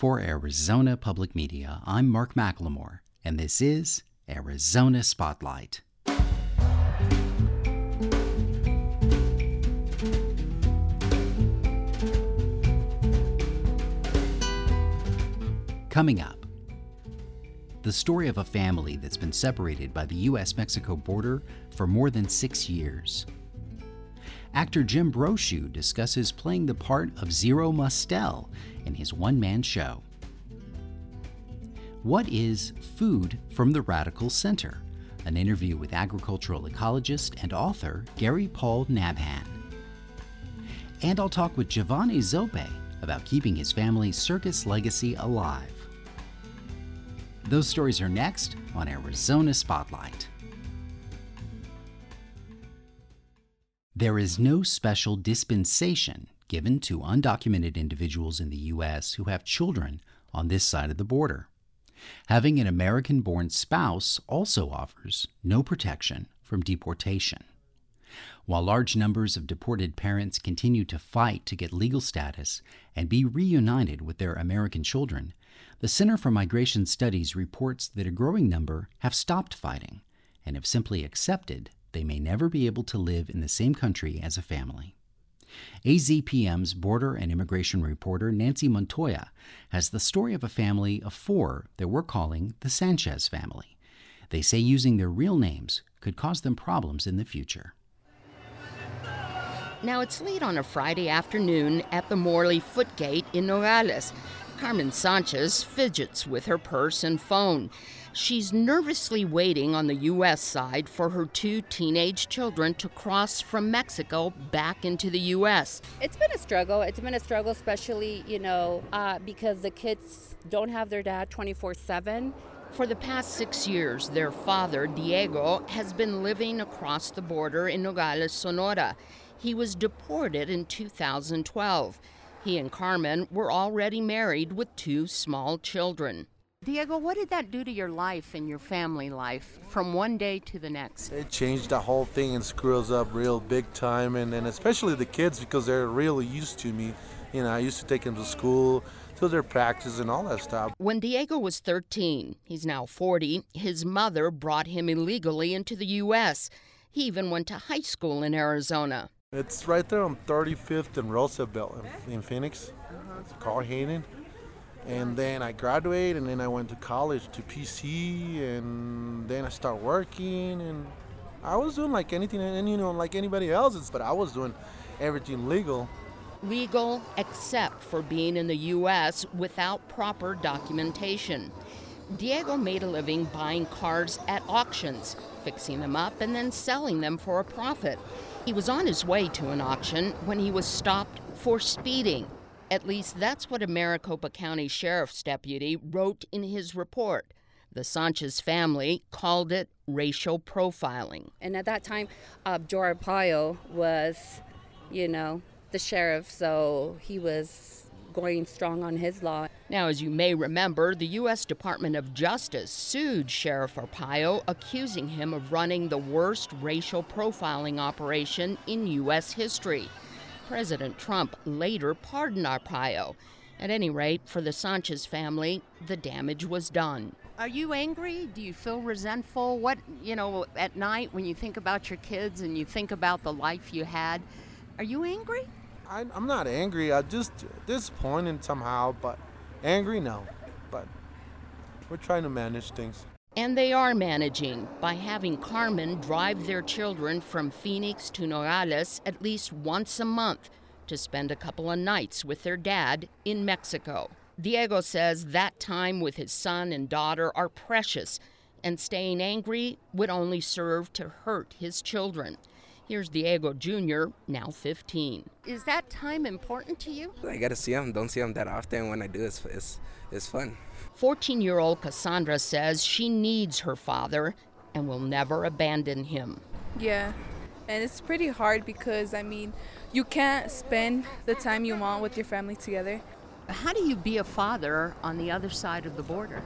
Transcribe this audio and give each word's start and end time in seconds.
For 0.00 0.18
Arizona 0.18 0.96
Public 0.96 1.36
Media, 1.36 1.82
I'm 1.84 2.08
Mark 2.08 2.32
McLemore, 2.32 3.00
and 3.22 3.38
this 3.38 3.60
is 3.60 4.02
Arizona 4.30 5.02
Spotlight. 5.02 5.82
Coming 15.90 16.22
up, 16.22 16.46
the 17.82 17.92
story 17.92 18.28
of 18.28 18.38
a 18.38 18.44
family 18.44 18.96
that's 18.96 19.18
been 19.18 19.32
separated 19.32 19.92
by 19.92 20.06
the 20.06 20.14
U.S. 20.14 20.56
Mexico 20.56 20.96
border 20.96 21.42
for 21.76 21.86
more 21.86 22.08
than 22.08 22.26
six 22.26 22.70
years. 22.70 23.26
Actor 24.52 24.82
Jim 24.82 25.12
Brochu 25.12 25.72
discusses 25.72 26.32
playing 26.32 26.66
the 26.66 26.74
part 26.74 27.10
of 27.22 27.32
Zero 27.32 27.70
Mostel 27.70 28.50
in 28.84 28.94
his 28.94 29.12
one 29.12 29.38
man 29.38 29.62
show. 29.62 30.02
What 32.02 32.28
is 32.28 32.72
Food 32.96 33.38
from 33.54 33.72
the 33.72 33.82
Radical 33.82 34.28
Center? 34.28 34.82
An 35.24 35.36
interview 35.36 35.76
with 35.76 35.92
agricultural 35.92 36.62
ecologist 36.62 37.40
and 37.42 37.52
author 37.52 38.04
Gary 38.16 38.48
Paul 38.48 38.86
Nabhan. 38.86 39.46
And 41.02 41.20
I'll 41.20 41.28
talk 41.28 41.56
with 41.56 41.68
Giovanni 41.68 42.18
Zoppe 42.18 42.66
about 43.02 43.24
keeping 43.24 43.54
his 43.54 43.70
family's 43.70 44.16
circus 44.16 44.66
legacy 44.66 45.14
alive. 45.14 45.72
Those 47.44 47.68
stories 47.68 48.00
are 48.00 48.08
next 48.08 48.56
on 48.74 48.88
Arizona 48.88 49.54
Spotlight. 49.54 50.28
There 54.00 54.18
is 54.18 54.38
no 54.38 54.62
special 54.62 55.14
dispensation 55.16 56.28
given 56.48 56.80
to 56.80 57.00
undocumented 57.00 57.76
individuals 57.76 58.40
in 58.40 58.48
the 58.48 58.70
U.S. 58.72 59.12
who 59.12 59.24
have 59.24 59.44
children 59.44 60.00
on 60.32 60.48
this 60.48 60.64
side 60.64 60.90
of 60.90 60.96
the 60.96 61.04
border. 61.04 61.48
Having 62.28 62.58
an 62.58 62.66
American 62.66 63.20
born 63.20 63.50
spouse 63.50 64.18
also 64.26 64.70
offers 64.70 65.28
no 65.44 65.62
protection 65.62 66.28
from 66.40 66.62
deportation. 66.62 67.44
While 68.46 68.62
large 68.62 68.96
numbers 68.96 69.36
of 69.36 69.46
deported 69.46 69.96
parents 69.96 70.38
continue 70.38 70.86
to 70.86 70.98
fight 70.98 71.44
to 71.44 71.54
get 71.54 71.70
legal 71.70 72.00
status 72.00 72.62
and 72.96 73.06
be 73.06 73.26
reunited 73.26 74.00
with 74.00 74.16
their 74.16 74.32
American 74.32 74.82
children, 74.82 75.34
the 75.80 75.88
Center 75.88 76.16
for 76.16 76.30
Migration 76.30 76.86
Studies 76.86 77.36
reports 77.36 77.88
that 77.88 78.06
a 78.06 78.10
growing 78.10 78.48
number 78.48 78.88
have 79.00 79.14
stopped 79.14 79.52
fighting 79.52 80.00
and 80.46 80.56
have 80.56 80.64
simply 80.64 81.04
accepted 81.04 81.68
they 81.92 82.04
may 82.04 82.18
never 82.18 82.48
be 82.48 82.66
able 82.66 82.84
to 82.84 82.98
live 82.98 83.30
in 83.30 83.40
the 83.40 83.48
same 83.48 83.74
country 83.74 84.20
as 84.22 84.36
a 84.36 84.42
family. 84.42 84.94
AZPM's 85.84 86.74
border 86.74 87.14
and 87.14 87.32
immigration 87.32 87.82
reporter 87.82 88.30
Nancy 88.30 88.68
Montoya 88.68 89.30
has 89.70 89.90
the 89.90 90.00
story 90.00 90.34
of 90.34 90.44
a 90.44 90.48
family 90.48 91.02
of 91.02 91.12
four 91.12 91.66
that 91.78 91.88
we're 91.88 92.02
calling 92.02 92.54
the 92.60 92.70
Sanchez 92.70 93.26
family. 93.28 93.76
They 94.30 94.42
say 94.42 94.58
using 94.58 94.96
their 94.96 95.10
real 95.10 95.36
names 95.36 95.82
could 96.00 96.16
cause 96.16 96.42
them 96.42 96.54
problems 96.54 97.06
in 97.06 97.16
the 97.16 97.24
future. 97.24 97.74
Now 99.82 100.00
it's 100.00 100.20
late 100.20 100.42
on 100.42 100.58
a 100.58 100.62
Friday 100.62 101.08
afternoon 101.08 101.82
at 101.90 102.08
the 102.08 102.16
Morley 102.16 102.60
Footgate 102.60 103.24
in 103.32 103.46
Nogales. 103.46 104.12
Carmen 104.60 104.92
Sanchez 104.92 105.62
fidgets 105.62 106.26
with 106.26 106.44
her 106.44 106.58
purse 106.58 107.02
and 107.02 107.18
phone. 107.18 107.70
She's 108.12 108.52
nervously 108.52 109.24
waiting 109.24 109.74
on 109.74 109.86
the 109.86 109.94
U.S. 109.94 110.42
side 110.42 110.86
for 110.86 111.08
her 111.08 111.24
two 111.24 111.62
teenage 111.62 112.28
children 112.28 112.74
to 112.74 112.90
cross 112.90 113.40
from 113.40 113.70
Mexico 113.70 114.34
back 114.50 114.84
into 114.84 115.08
the 115.08 115.18
U.S. 115.18 115.80
It's 116.02 116.18
been 116.18 116.30
a 116.34 116.38
struggle. 116.38 116.82
It's 116.82 117.00
been 117.00 117.14
a 117.14 117.20
struggle, 117.20 117.52
especially, 117.52 118.22
you 118.26 118.38
know, 118.38 118.84
uh, 118.92 119.18
because 119.20 119.62
the 119.62 119.70
kids 119.70 120.36
don't 120.50 120.68
have 120.68 120.90
their 120.90 121.02
dad 121.02 121.30
24 121.30 121.72
7. 121.72 122.34
For 122.72 122.86
the 122.86 122.96
past 122.96 123.30
six 123.30 123.66
years, 123.66 124.10
their 124.10 124.30
father, 124.30 124.86
Diego, 124.86 125.64
has 125.68 125.94
been 125.94 126.22
living 126.22 126.60
across 126.60 127.10
the 127.10 127.22
border 127.22 127.66
in 127.66 127.82
Nogales, 127.82 128.32
Sonora. 128.32 128.94
He 129.38 129.54
was 129.54 129.74
deported 129.74 130.50
in 130.50 130.66
2012. 130.66 131.98
He 132.44 132.56
and 132.56 132.72
Carmen 132.72 133.28
were 133.30 133.52
already 133.52 134.00
married 134.00 134.52
with 134.52 134.74
two 134.74 135.06
small 135.06 135.58
children. 135.58 136.26
Diego, 136.64 136.96
what 136.98 137.16
did 137.16 137.30
that 137.30 137.50
do 137.50 137.64
to 137.64 137.70
your 137.70 137.88
life 137.88 138.34
and 138.34 138.48
your 138.48 138.58
family 138.58 139.10
life 139.10 139.58
from 139.68 139.94
one 139.94 140.16
day 140.18 140.38
to 140.40 140.58
the 140.58 140.70
next? 140.70 141.10
It 141.12 141.30
changed 141.30 141.70
the 141.70 141.80
whole 141.80 142.04
thing 142.04 142.34
and 142.34 142.44
screws 142.44 142.90
up 142.90 143.08
real 143.14 143.40
big 143.40 143.70
time, 143.72 144.16
and, 144.16 144.32
and 144.34 144.46
especially 144.46 144.94
the 144.94 145.06
kids 145.06 145.40
because 145.40 145.66
they're 145.66 145.88
really 145.88 146.26
used 146.26 146.58
to 146.60 146.72
me. 146.72 146.94
You 147.32 147.42
know, 147.42 147.50
I 147.50 147.58
used 147.58 147.80
to 147.80 147.86
take 147.86 148.02
them 148.02 148.16
to 148.16 148.24
school, 148.24 148.84
to 149.16 149.28
their 149.28 149.42
practice, 149.42 150.00
and 150.00 150.10
all 150.10 150.22
that 150.24 150.42
stuff. 150.42 150.72
When 150.78 151.00
Diego 151.00 151.38
was 151.38 151.60
13, 151.60 152.36
he's 152.42 152.66
now 152.66 152.86
40, 152.86 153.44
his 153.54 153.84
mother 153.84 154.30
brought 154.30 154.66
him 154.66 154.88
illegally 154.88 155.54
into 155.54 155.76
the 155.76 155.86
U.S. 155.86 156.50
He 156.90 157.04
even 157.04 157.30
went 157.30 157.46
to 157.48 157.54
high 157.54 157.80
school 157.80 158.22
in 158.22 158.34
Arizona. 158.34 159.10
It's 159.32 159.68
right 159.68 159.88
there 159.88 160.02
on 160.02 160.16
35th 160.26 160.96
and 160.96 161.12
Roosevelt 161.12 161.84
in, 162.06 162.14
in 162.14 162.22
Phoenix. 162.22 162.72
Uh-huh. 162.88 163.20
It's 163.20 163.32
Carl 163.38 163.60
Hayden 163.60 164.04
and 164.86 165.16
then 165.16 165.42
I 165.42 165.52
graduated, 165.52 166.16
and 166.16 166.28
then 166.28 166.40
I 166.40 166.48
went 166.48 166.68
to 166.70 166.76
college 166.76 167.28
to 167.32 167.42
PC, 167.42 168.40
and 168.40 169.28
then 169.28 169.44
I 169.44 169.48
started 169.48 169.82
working, 169.82 170.60
and 170.60 170.86
I 171.44 171.56
was 171.56 171.76
doing 171.76 171.92
like 171.92 172.12
anything, 172.12 172.40
and 172.40 172.68
you 172.68 172.76
know, 172.76 172.90
like 172.90 173.14
anybody 173.14 173.50
else, 173.52 173.90
but 173.90 174.00
I 174.00 174.12
was 174.12 174.32
doing 174.32 174.54
everything 175.00 175.48
legal. 175.48 175.88
Legal, 176.42 177.02
except 177.18 177.82
for 177.82 178.00
being 178.02 178.36
in 178.36 178.46
the 178.46 178.56
U.S. 178.56 179.26
without 179.36 179.86
proper 179.88 180.34
documentation. 180.34 181.52
Diego 182.16 182.56
made 182.56 182.82
a 182.82 182.86
living 182.86 183.24
buying 183.26 183.66
cars 183.66 184.18
at 184.26 184.42
auctions, 184.48 185.14
fixing 185.44 185.80
them 185.80 185.94
up, 185.94 186.20
and 186.20 186.34
then 186.34 186.50
selling 186.50 187.00
them 187.00 187.18
for 187.18 187.38
a 187.38 187.44
profit. 187.44 187.98
He 188.46 188.52
was 188.52 188.68
on 188.68 188.86
his 188.86 189.04
way 189.04 189.28
to 189.28 189.50
an 189.50 189.60
auction 189.60 190.12
when 190.24 190.38
he 190.38 190.50
was 190.50 190.66
stopped 190.66 191.20
for 191.34 191.60
speeding. 191.60 192.26
At 192.70 192.86
least 192.86 193.20
that's 193.20 193.50
what 193.50 193.62
a 193.62 193.66
Maricopa 193.66 194.30
County 194.30 194.66
Sheriff's 194.66 195.22
deputy 195.22 195.76
wrote 195.76 196.24
in 196.32 196.42
his 196.44 196.74
report. 196.74 197.26
The 197.72 197.84
Sanchez 197.84 198.40
family 198.40 199.02
called 199.10 199.52
it 199.52 199.68
racial 199.86 200.40
profiling. 200.40 201.30
And 201.40 201.56
at 201.56 201.66
that 201.66 201.84
time, 201.84 202.08
uh, 202.46 202.58
Arpaio 202.58 203.58
was, 203.70 204.40
you 204.90 205.06
know, 205.06 205.42
the 205.70 205.78
sheriff, 205.78 206.30
so 206.30 206.96
he 207.00 207.18
was 207.18 207.79
going 208.12 208.46
strong 208.46 208.82
on 208.82 208.96
his 208.96 209.22
law. 209.22 209.48
Now, 209.68 209.86
as 209.86 210.02
you 210.02 210.10
may 210.10 210.34
remember, 210.34 210.94
the 210.94 211.06
U.S. 211.06 211.44
Department 211.44 211.96
of 211.96 212.12
Justice 212.12 212.70
sued 212.70 213.30
Sheriff 213.30 213.76
Arpaio, 213.76 214.42
accusing 214.48 215.08
him 215.08 215.32
of 215.32 215.52
running 215.52 215.88
the 215.88 215.98
worst 215.98 216.50
racial 216.60 217.02
profiling 217.02 217.78
operation 217.78 218.58
in 218.66 218.86
U.S. 218.86 219.32
history. 219.32 219.88
President 220.48 220.98
Trump 220.98 221.36
later 221.44 221.94
pardoned 221.94 222.46
Arpaio. 222.46 223.14
At 223.60 223.70
any 223.70 223.90
rate, 223.90 224.22
for 224.24 224.40
the 224.40 224.52
Sanchez 224.52 225.04
family, 225.06 225.62
the 225.86 225.96
damage 225.96 226.46
was 226.46 226.70
done. 226.70 227.14
Are 227.38 227.48
you 227.48 227.72
angry? 227.72 228.28
Do 228.34 228.42
you 228.42 228.52
feel 228.52 228.80
resentful? 228.80 229.58
What, 229.58 229.78
you 230.02 230.16
know, 230.16 230.46
at 230.56 230.76
night 230.76 231.10
when 231.12 231.24
you 231.24 231.34
think 231.34 231.56
about 231.56 231.88
your 231.88 231.98
kids 231.98 232.40
and 232.40 232.56
you 232.56 232.64
think 232.64 232.90
about 232.90 233.22
the 233.22 233.32
life 233.32 233.72
you 233.72 233.84
had, 233.84 234.20
are 234.78 234.84
you 234.84 235.04
angry? 235.04 235.46
I, 235.90 236.02
am 236.14 236.28
not 236.28 236.46
angry. 236.46 236.92
I'm 236.92 237.08
just 237.08 237.32
disappointed 237.66 238.44
somehow, 238.44 238.94
but 239.02 239.18
angry, 239.64 239.98
no. 239.98 240.24
But 240.70 240.86
we're 241.88 241.96
trying 241.96 242.22
to 242.22 242.30
manage 242.30 242.70
things. 242.70 243.04
And 243.36 243.58
they 243.58 243.72
are 243.72 243.92
managing 243.92 244.68
by 244.80 244.94
having 244.94 245.36
Carmen 245.36 246.00
drive 246.00 246.46
their 246.46 246.62
children 246.62 247.20
from 247.20 247.50
Phoenix 247.50 248.08
to 248.10 248.26
Nogales 248.26 249.00
at 249.04 249.20
least 249.20 249.52
once 249.52 249.98
a 249.98 250.04
month 250.04 250.48
to 250.86 250.96
spend 250.96 251.32
a 251.32 251.36
couple 251.36 251.70
of 251.70 251.78
nights 251.78 252.24
with 252.24 252.44
their 252.44 252.56
dad 252.56 253.08
in 253.24 253.44
Mexico. 253.44 254.10
Diego 254.40 254.80
says 254.80 255.26
that 255.26 255.58
time 255.58 256.00
with 256.00 256.16
his 256.16 256.30
son 256.30 256.72
and 256.72 256.88
daughter 256.88 257.32
are 257.36 257.48
precious, 257.48 258.20
and 258.62 258.78
staying 258.78 259.20
angry 259.20 259.78
would 259.92 260.10
only 260.10 260.40
serve 260.40 260.92
to 260.92 261.08
hurt 261.24 261.54
his 261.58 261.82
children. 261.82 262.36
Here's 262.90 263.08
Diego 263.08 263.52
Jr., 263.52 264.06
now 264.26 264.48
15. 264.48 265.30
Is 265.46 265.62
that 265.62 265.88
time 265.90 266.26
important 266.26 266.80
to 266.80 266.90
you? 266.90 267.12
I 267.24 267.36
got 267.36 267.50
to 267.50 267.54
see 267.54 267.72
him. 267.72 267.92
Don't 267.92 268.08
see 268.08 268.18
him 268.18 268.32
that 268.32 268.48
often. 268.48 268.88
When 268.88 269.00
I 269.00 269.06
do, 269.06 269.24
it's, 269.24 269.44
it's, 269.44 269.78
it's 270.10 270.26
fun. 270.26 270.56
14 270.96 271.40
year 271.40 271.60
old 271.60 271.82
Cassandra 271.82 272.36
says 272.40 272.84
she 272.84 273.08
needs 273.08 273.60
her 273.60 273.76
father 273.76 274.34
and 274.74 274.88
will 274.88 274.98
never 274.98 275.44
abandon 275.44 276.02
him. 276.02 276.40
Yeah, 276.80 277.12
and 277.68 277.80
it's 277.84 278.00
pretty 278.00 278.26
hard 278.26 278.66
because, 278.66 279.14
I 279.14 279.22
mean, 279.22 279.52
you 279.92 280.02
can't 280.02 280.50
spend 280.50 281.04
the 281.26 281.36
time 281.36 281.64
you 281.64 281.76
want 281.76 282.02
with 282.02 282.16
your 282.16 282.26
family 282.26 282.56
together. 282.56 283.00
How 283.48 283.72
do 283.72 283.84
you 283.84 283.94
be 283.94 284.18
a 284.18 284.24
father 284.24 284.96
on 285.04 285.16
the 285.16 285.30
other 285.30 285.48
side 285.48 285.86
of 285.86 285.96
the 285.96 286.02
border? 286.02 286.42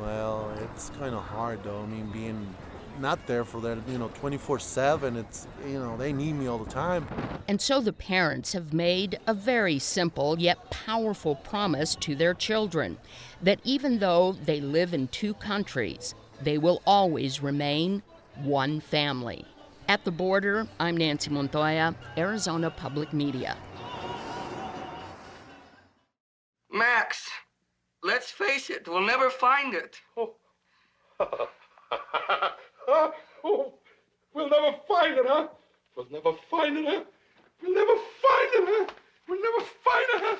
Well, 0.00 0.56
it's 0.72 0.90
kind 0.90 1.16
of 1.16 1.24
hard 1.24 1.64
though. 1.64 1.82
I 1.82 1.86
mean, 1.86 2.10
being 2.12 2.54
not 2.98 3.26
there 3.26 3.44
for 3.44 3.60
that, 3.60 3.78
you 3.88 3.98
know, 3.98 4.08
24/7. 4.10 5.16
It's 5.16 5.46
you 5.66 5.78
know 5.78 5.96
they 5.96 6.12
need 6.12 6.34
me 6.34 6.46
all 6.46 6.58
the 6.58 6.70
time. 6.70 7.06
And 7.48 7.60
so 7.60 7.80
the 7.80 7.92
parents 7.92 8.52
have 8.52 8.72
made 8.72 9.18
a 9.26 9.34
very 9.34 9.78
simple 9.78 10.38
yet 10.38 10.70
powerful 10.70 11.36
promise 11.36 11.94
to 11.96 12.14
their 12.14 12.34
children 12.34 12.98
that 13.42 13.60
even 13.64 13.98
though 13.98 14.32
they 14.32 14.60
live 14.60 14.94
in 14.94 15.08
two 15.08 15.34
countries, 15.34 16.14
they 16.42 16.58
will 16.58 16.82
always 16.86 17.42
remain 17.42 18.02
one 18.42 18.80
family. 18.80 19.44
At 19.88 20.04
the 20.04 20.10
border, 20.10 20.66
I'm 20.80 20.96
Nancy 20.96 21.30
Montoya, 21.30 21.94
Arizona 22.16 22.70
Public 22.70 23.12
Media. 23.12 23.56
Max, 26.70 27.28
let's 28.02 28.30
face 28.30 28.70
it, 28.70 28.88
we'll 28.88 29.02
never 29.02 29.30
find 29.30 29.74
it. 29.74 30.00
Oh. 30.16 30.36
Ah, 32.86 33.12
oh, 33.44 33.72
we'll 34.34 34.50
never 34.50 34.76
find 34.86 35.16
it, 35.16 35.24
huh? 35.26 35.48
We'll 35.96 36.06
never 36.10 36.32
find 36.50 36.86
huh? 36.86 37.04
We'll 37.62 37.74
never 37.74 37.96
find 37.96 38.50
huh? 38.52 38.86
We'll 39.28 39.42
never 39.42 39.64
find 39.82 40.06
huh? 40.12 40.36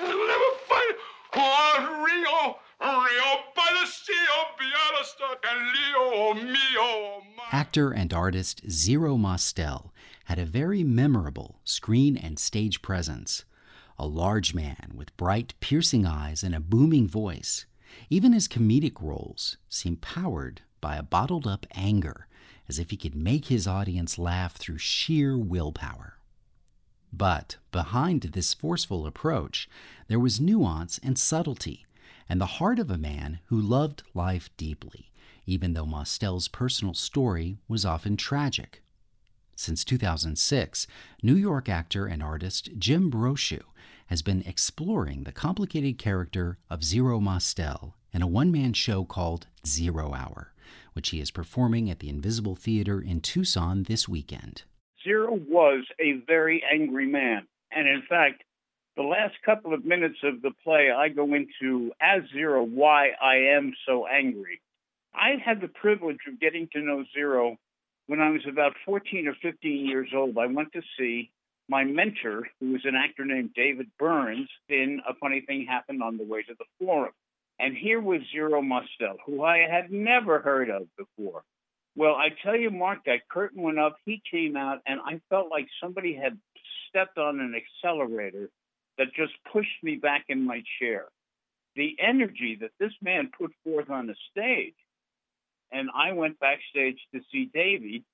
We'll 0.00 0.26
never 0.26 0.58
find 0.68 0.90
it. 0.90 0.96
Oh, 1.36 2.04
Rio, 2.04 2.56
Rio 2.80 3.44
by 3.54 3.68
the 3.80 3.86
sea, 3.86 4.12
oh, 4.30 4.44
Bialystok 4.58 5.38
and 5.50 5.66
Leo, 5.68 6.34
oh, 6.80 7.22
my. 7.36 7.44
Actor 7.52 7.92
and 7.92 8.12
artist 8.12 8.68
Zero 8.68 9.16
Mostel 9.16 9.92
had 10.24 10.38
a 10.38 10.44
very 10.44 10.82
memorable 10.82 11.60
screen 11.64 12.16
and 12.16 12.38
stage 12.38 12.82
presence. 12.82 13.44
A 13.98 14.06
large 14.06 14.54
man 14.54 14.92
with 14.94 15.16
bright, 15.16 15.54
piercing 15.60 16.06
eyes 16.06 16.42
and 16.42 16.54
a 16.54 16.60
booming 16.60 17.06
voice. 17.06 17.66
Even 18.10 18.32
his 18.32 18.48
comedic 18.48 19.00
roles 19.00 19.58
seemed 19.68 20.00
powered 20.00 20.62
by 20.84 20.96
a 20.96 21.02
bottled 21.02 21.46
up 21.46 21.64
anger, 21.74 22.26
as 22.68 22.78
if 22.78 22.90
he 22.90 22.96
could 22.98 23.14
make 23.14 23.46
his 23.46 23.66
audience 23.66 24.18
laugh 24.18 24.54
through 24.54 24.76
sheer 24.76 25.34
willpower. 25.38 26.18
But 27.10 27.56
behind 27.72 28.20
this 28.20 28.52
forceful 28.52 29.06
approach, 29.06 29.66
there 30.08 30.20
was 30.20 30.42
nuance 30.42 31.00
and 31.02 31.18
subtlety, 31.18 31.86
and 32.28 32.38
the 32.38 32.60
heart 32.60 32.78
of 32.78 32.90
a 32.90 32.98
man 32.98 33.38
who 33.46 33.58
loved 33.58 34.02
life 34.12 34.50
deeply, 34.58 35.10
even 35.46 35.72
though 35.72 35.86
Mostel's 35.86 36.48
personal 36.48 36.92
story 36.92 37.56
was 37.66 37.86
often 37.86 38.18
tragic. 38.18 38.82
Since 39.56 39.86
2006, 39.86 40.86
New 41.22 41.34
York 41.34 41.70
actor 41.70 42.04
and 42.04 42.22
artist 42.22 42.68
Jim 42.76 43.10
Brochu 43.10 43.62
has 44.08 44.20
been 44.20 44.42
exploring 44.42 45.24
the 45.24 45.32
complicated 45.32 45.96
character 45.96 46.58
of 46.68 46.84
Zero 46.84 47.20
Mostel 47.20 47.94
in 48.12 48.20
a 48.20 48.26
one 48.26 48.52
man 48.52 48.74
show 48.74 49.06
called 49.06 49.46
Zero 49.66 50.12
Hour, 50.12 50.52
which 50.94 51.10
he 51.10 51.20
is 51.20 51.30
performing 51.30 51.90
at 51.90 51.98
the 51.98 52.08
Invisible 52.08 52.56
Theater 52.56 53.00
in 53.00 53.20
Tucson 53.20 53.84
this 53.84 54.08
weekend. 54.08 54.62
Zero 55.04 55.38
was 55.48 55.84
a 56.00 56.14
very 56.26 56.64
angry 56.72 57.06
man. 57.06 57.46
And 57.70 57.86
in 57.86 58.02
fact, 58.08 58.42
the 58.96 59.02
last 59.02 59.34
couple 59.44 59.74
of 59.74 59.84
minutes 59.84 60.18
of 60.22 60.40
the 60.40 60.52
play, 60.62 60.90
I 60.90 61.08
go 61.08 61.34
into 61.34 61.92
as 62.00 62.22
Zero 62.32 62.62
why 62.62 63.10
I 63.20 63.56
am 63.56 63.74
so 63.86 64.06
angry. 64.06 64.60
I 65.14 65.32
had 65.44 65.60
the 65.60 65.68
privilege 65.68 66.20
of 66.28 66.40
getting 66.40 66.68
to 66.72 66.80
know 66.80 67.04
Zero 67.12 67.56
when 68.06 68.20
I 68.20 68.30
was 68.30 68.42
about 68.48 68.74
14 68.84 69.26
or 69.28 69.34
15 69.42 69.86
years 69.86 70.08
old. 70.14 70.38
I 70.38 70.46
went 70.46 70.72
to 70.72 70.82
see 70.98 71.30
my 71.68 71.84
mentor, 71.84 72.48
who 72.60 72.72
was 72.72 72.82
an 72.84 72.94
actor 72.94 73.24
named 73.24 73.50
David 73.54 73.90
Burns, 73.98 74.48
in 74.68 75.00
A 75.08 75.14
Funny 75.14 75.40
Thing 75.40 75.66
Happened 75.66 76.02
on 76.02 76.16
the 76.16 76.24
Way 76.24 76.42
to 76.42 76.54
the 76.58 76.64
Forum. 76.78 77.12
And 77.58 77.76
here 77.76 78.00
was 78.00 78.20
Zero 78.32 78.60
Mostel, 78.62 79.16
who 79.26 79.42
I 79.44 79.58
had 79.58 79.90
never 79.92 80.40
heard 80.40 80.70
of 80.70 80.88
before. 80.96 81.42
Well, 81.96 82.14
I 82.14 82.30
tell 82.42 82.56
you, 82.56 82.70
Mark, 82.70 83.04
that 83.06 83.28
curtain 83.28 83.62
went 83.62 83.78
up, 83.78 83.96
he 84.04 84.20
came 84.28 84.56
out, 84.56 84.80
and 84.86 85.00
I 85.00 85.20
felt 85.30 85.50
like 85.50 85.68
somebody 85.80 86.14
had 86.14 86.36
stepped 86.88 87.18
on 87.18 87.38
an 87.38 87.54
accelerator 87.54 88.50
that 88.98 89.14
just 89.14 89.32
pushed 89.52 89.82
me 89.82 89.96
back 89.96 90.24
in 90.28 90.44
my 90.44 90.62
chair. 90.80 91.06
The 91.76 91.96
energy 92.00 92.58
that 92.60 92.70
this 92.78 92.92
man 93.02 93.30
put 93.36 93.52
forth 93.64 93.90
on 93.90 94.06
the 94.06 94.14
stage. 94.30 94.74
And 95.72 95.88
I 95.94 96.12
went 96.12 96.38
backstage 96.38 96.98
to 97.14 97.20
see 97.32 97.50
Davey. 97.52 98.04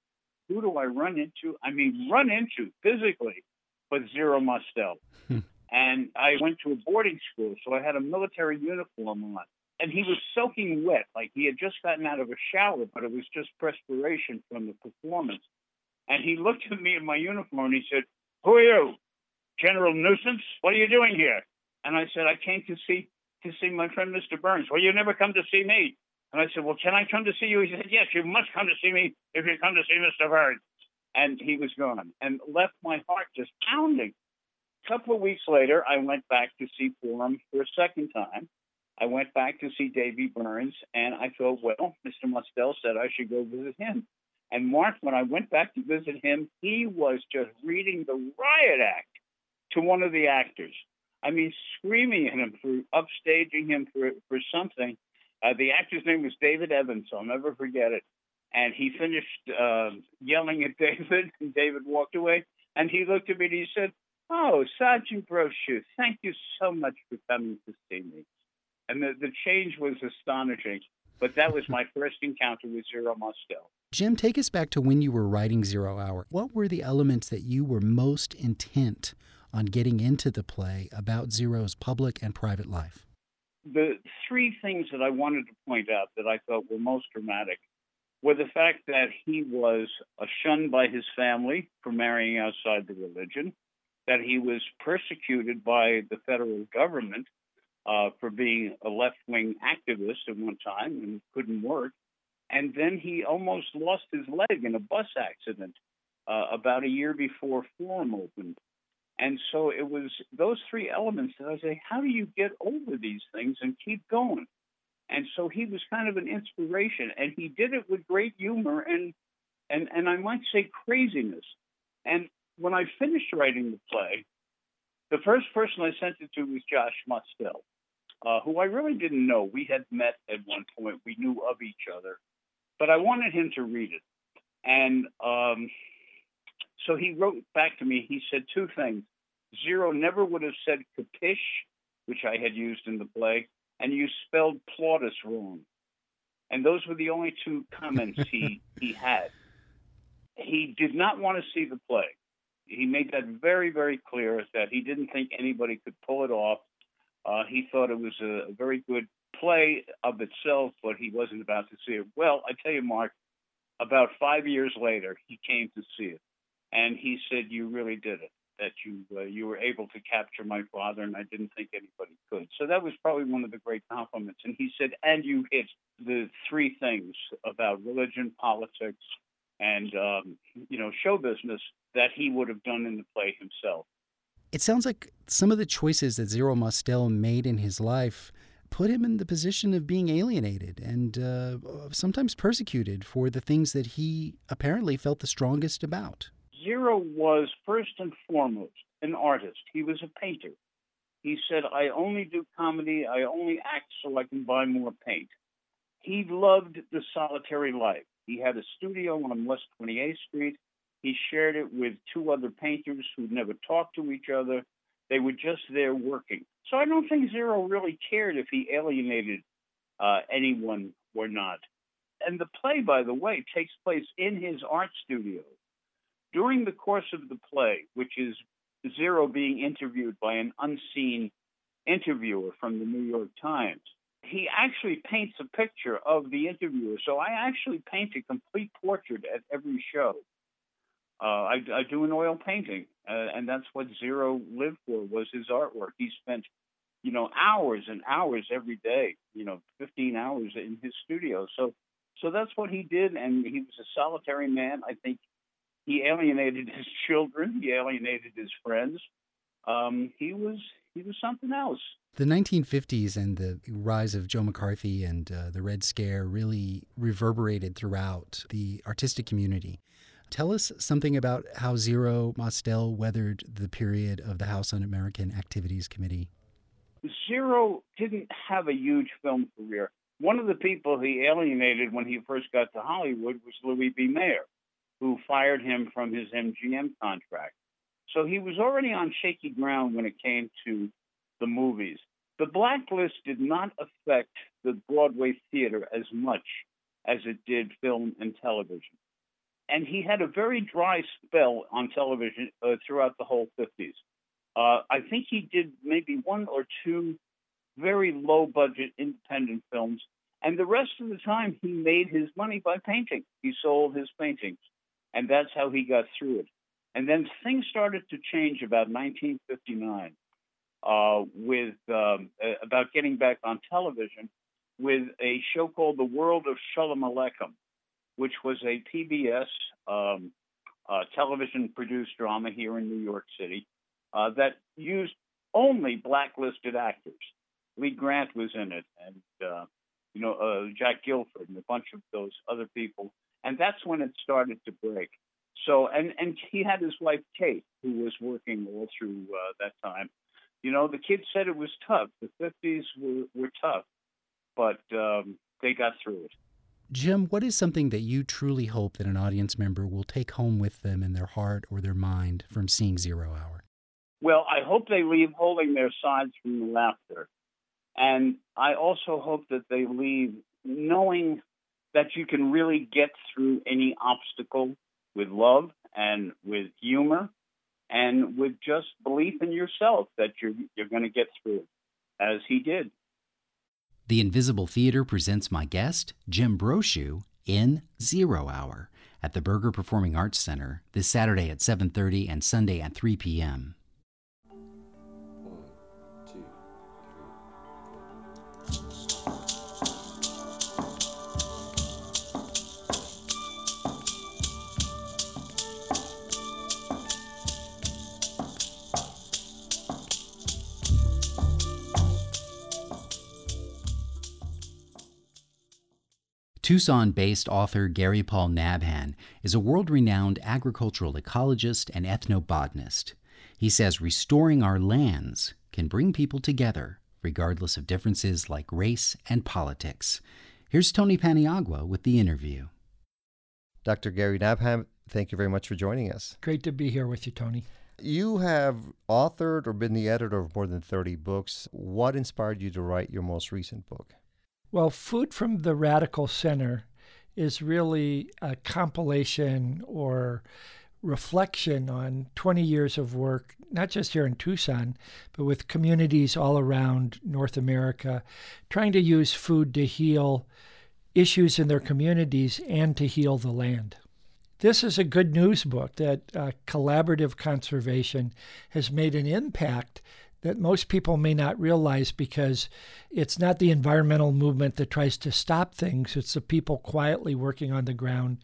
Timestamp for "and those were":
146.50-146.95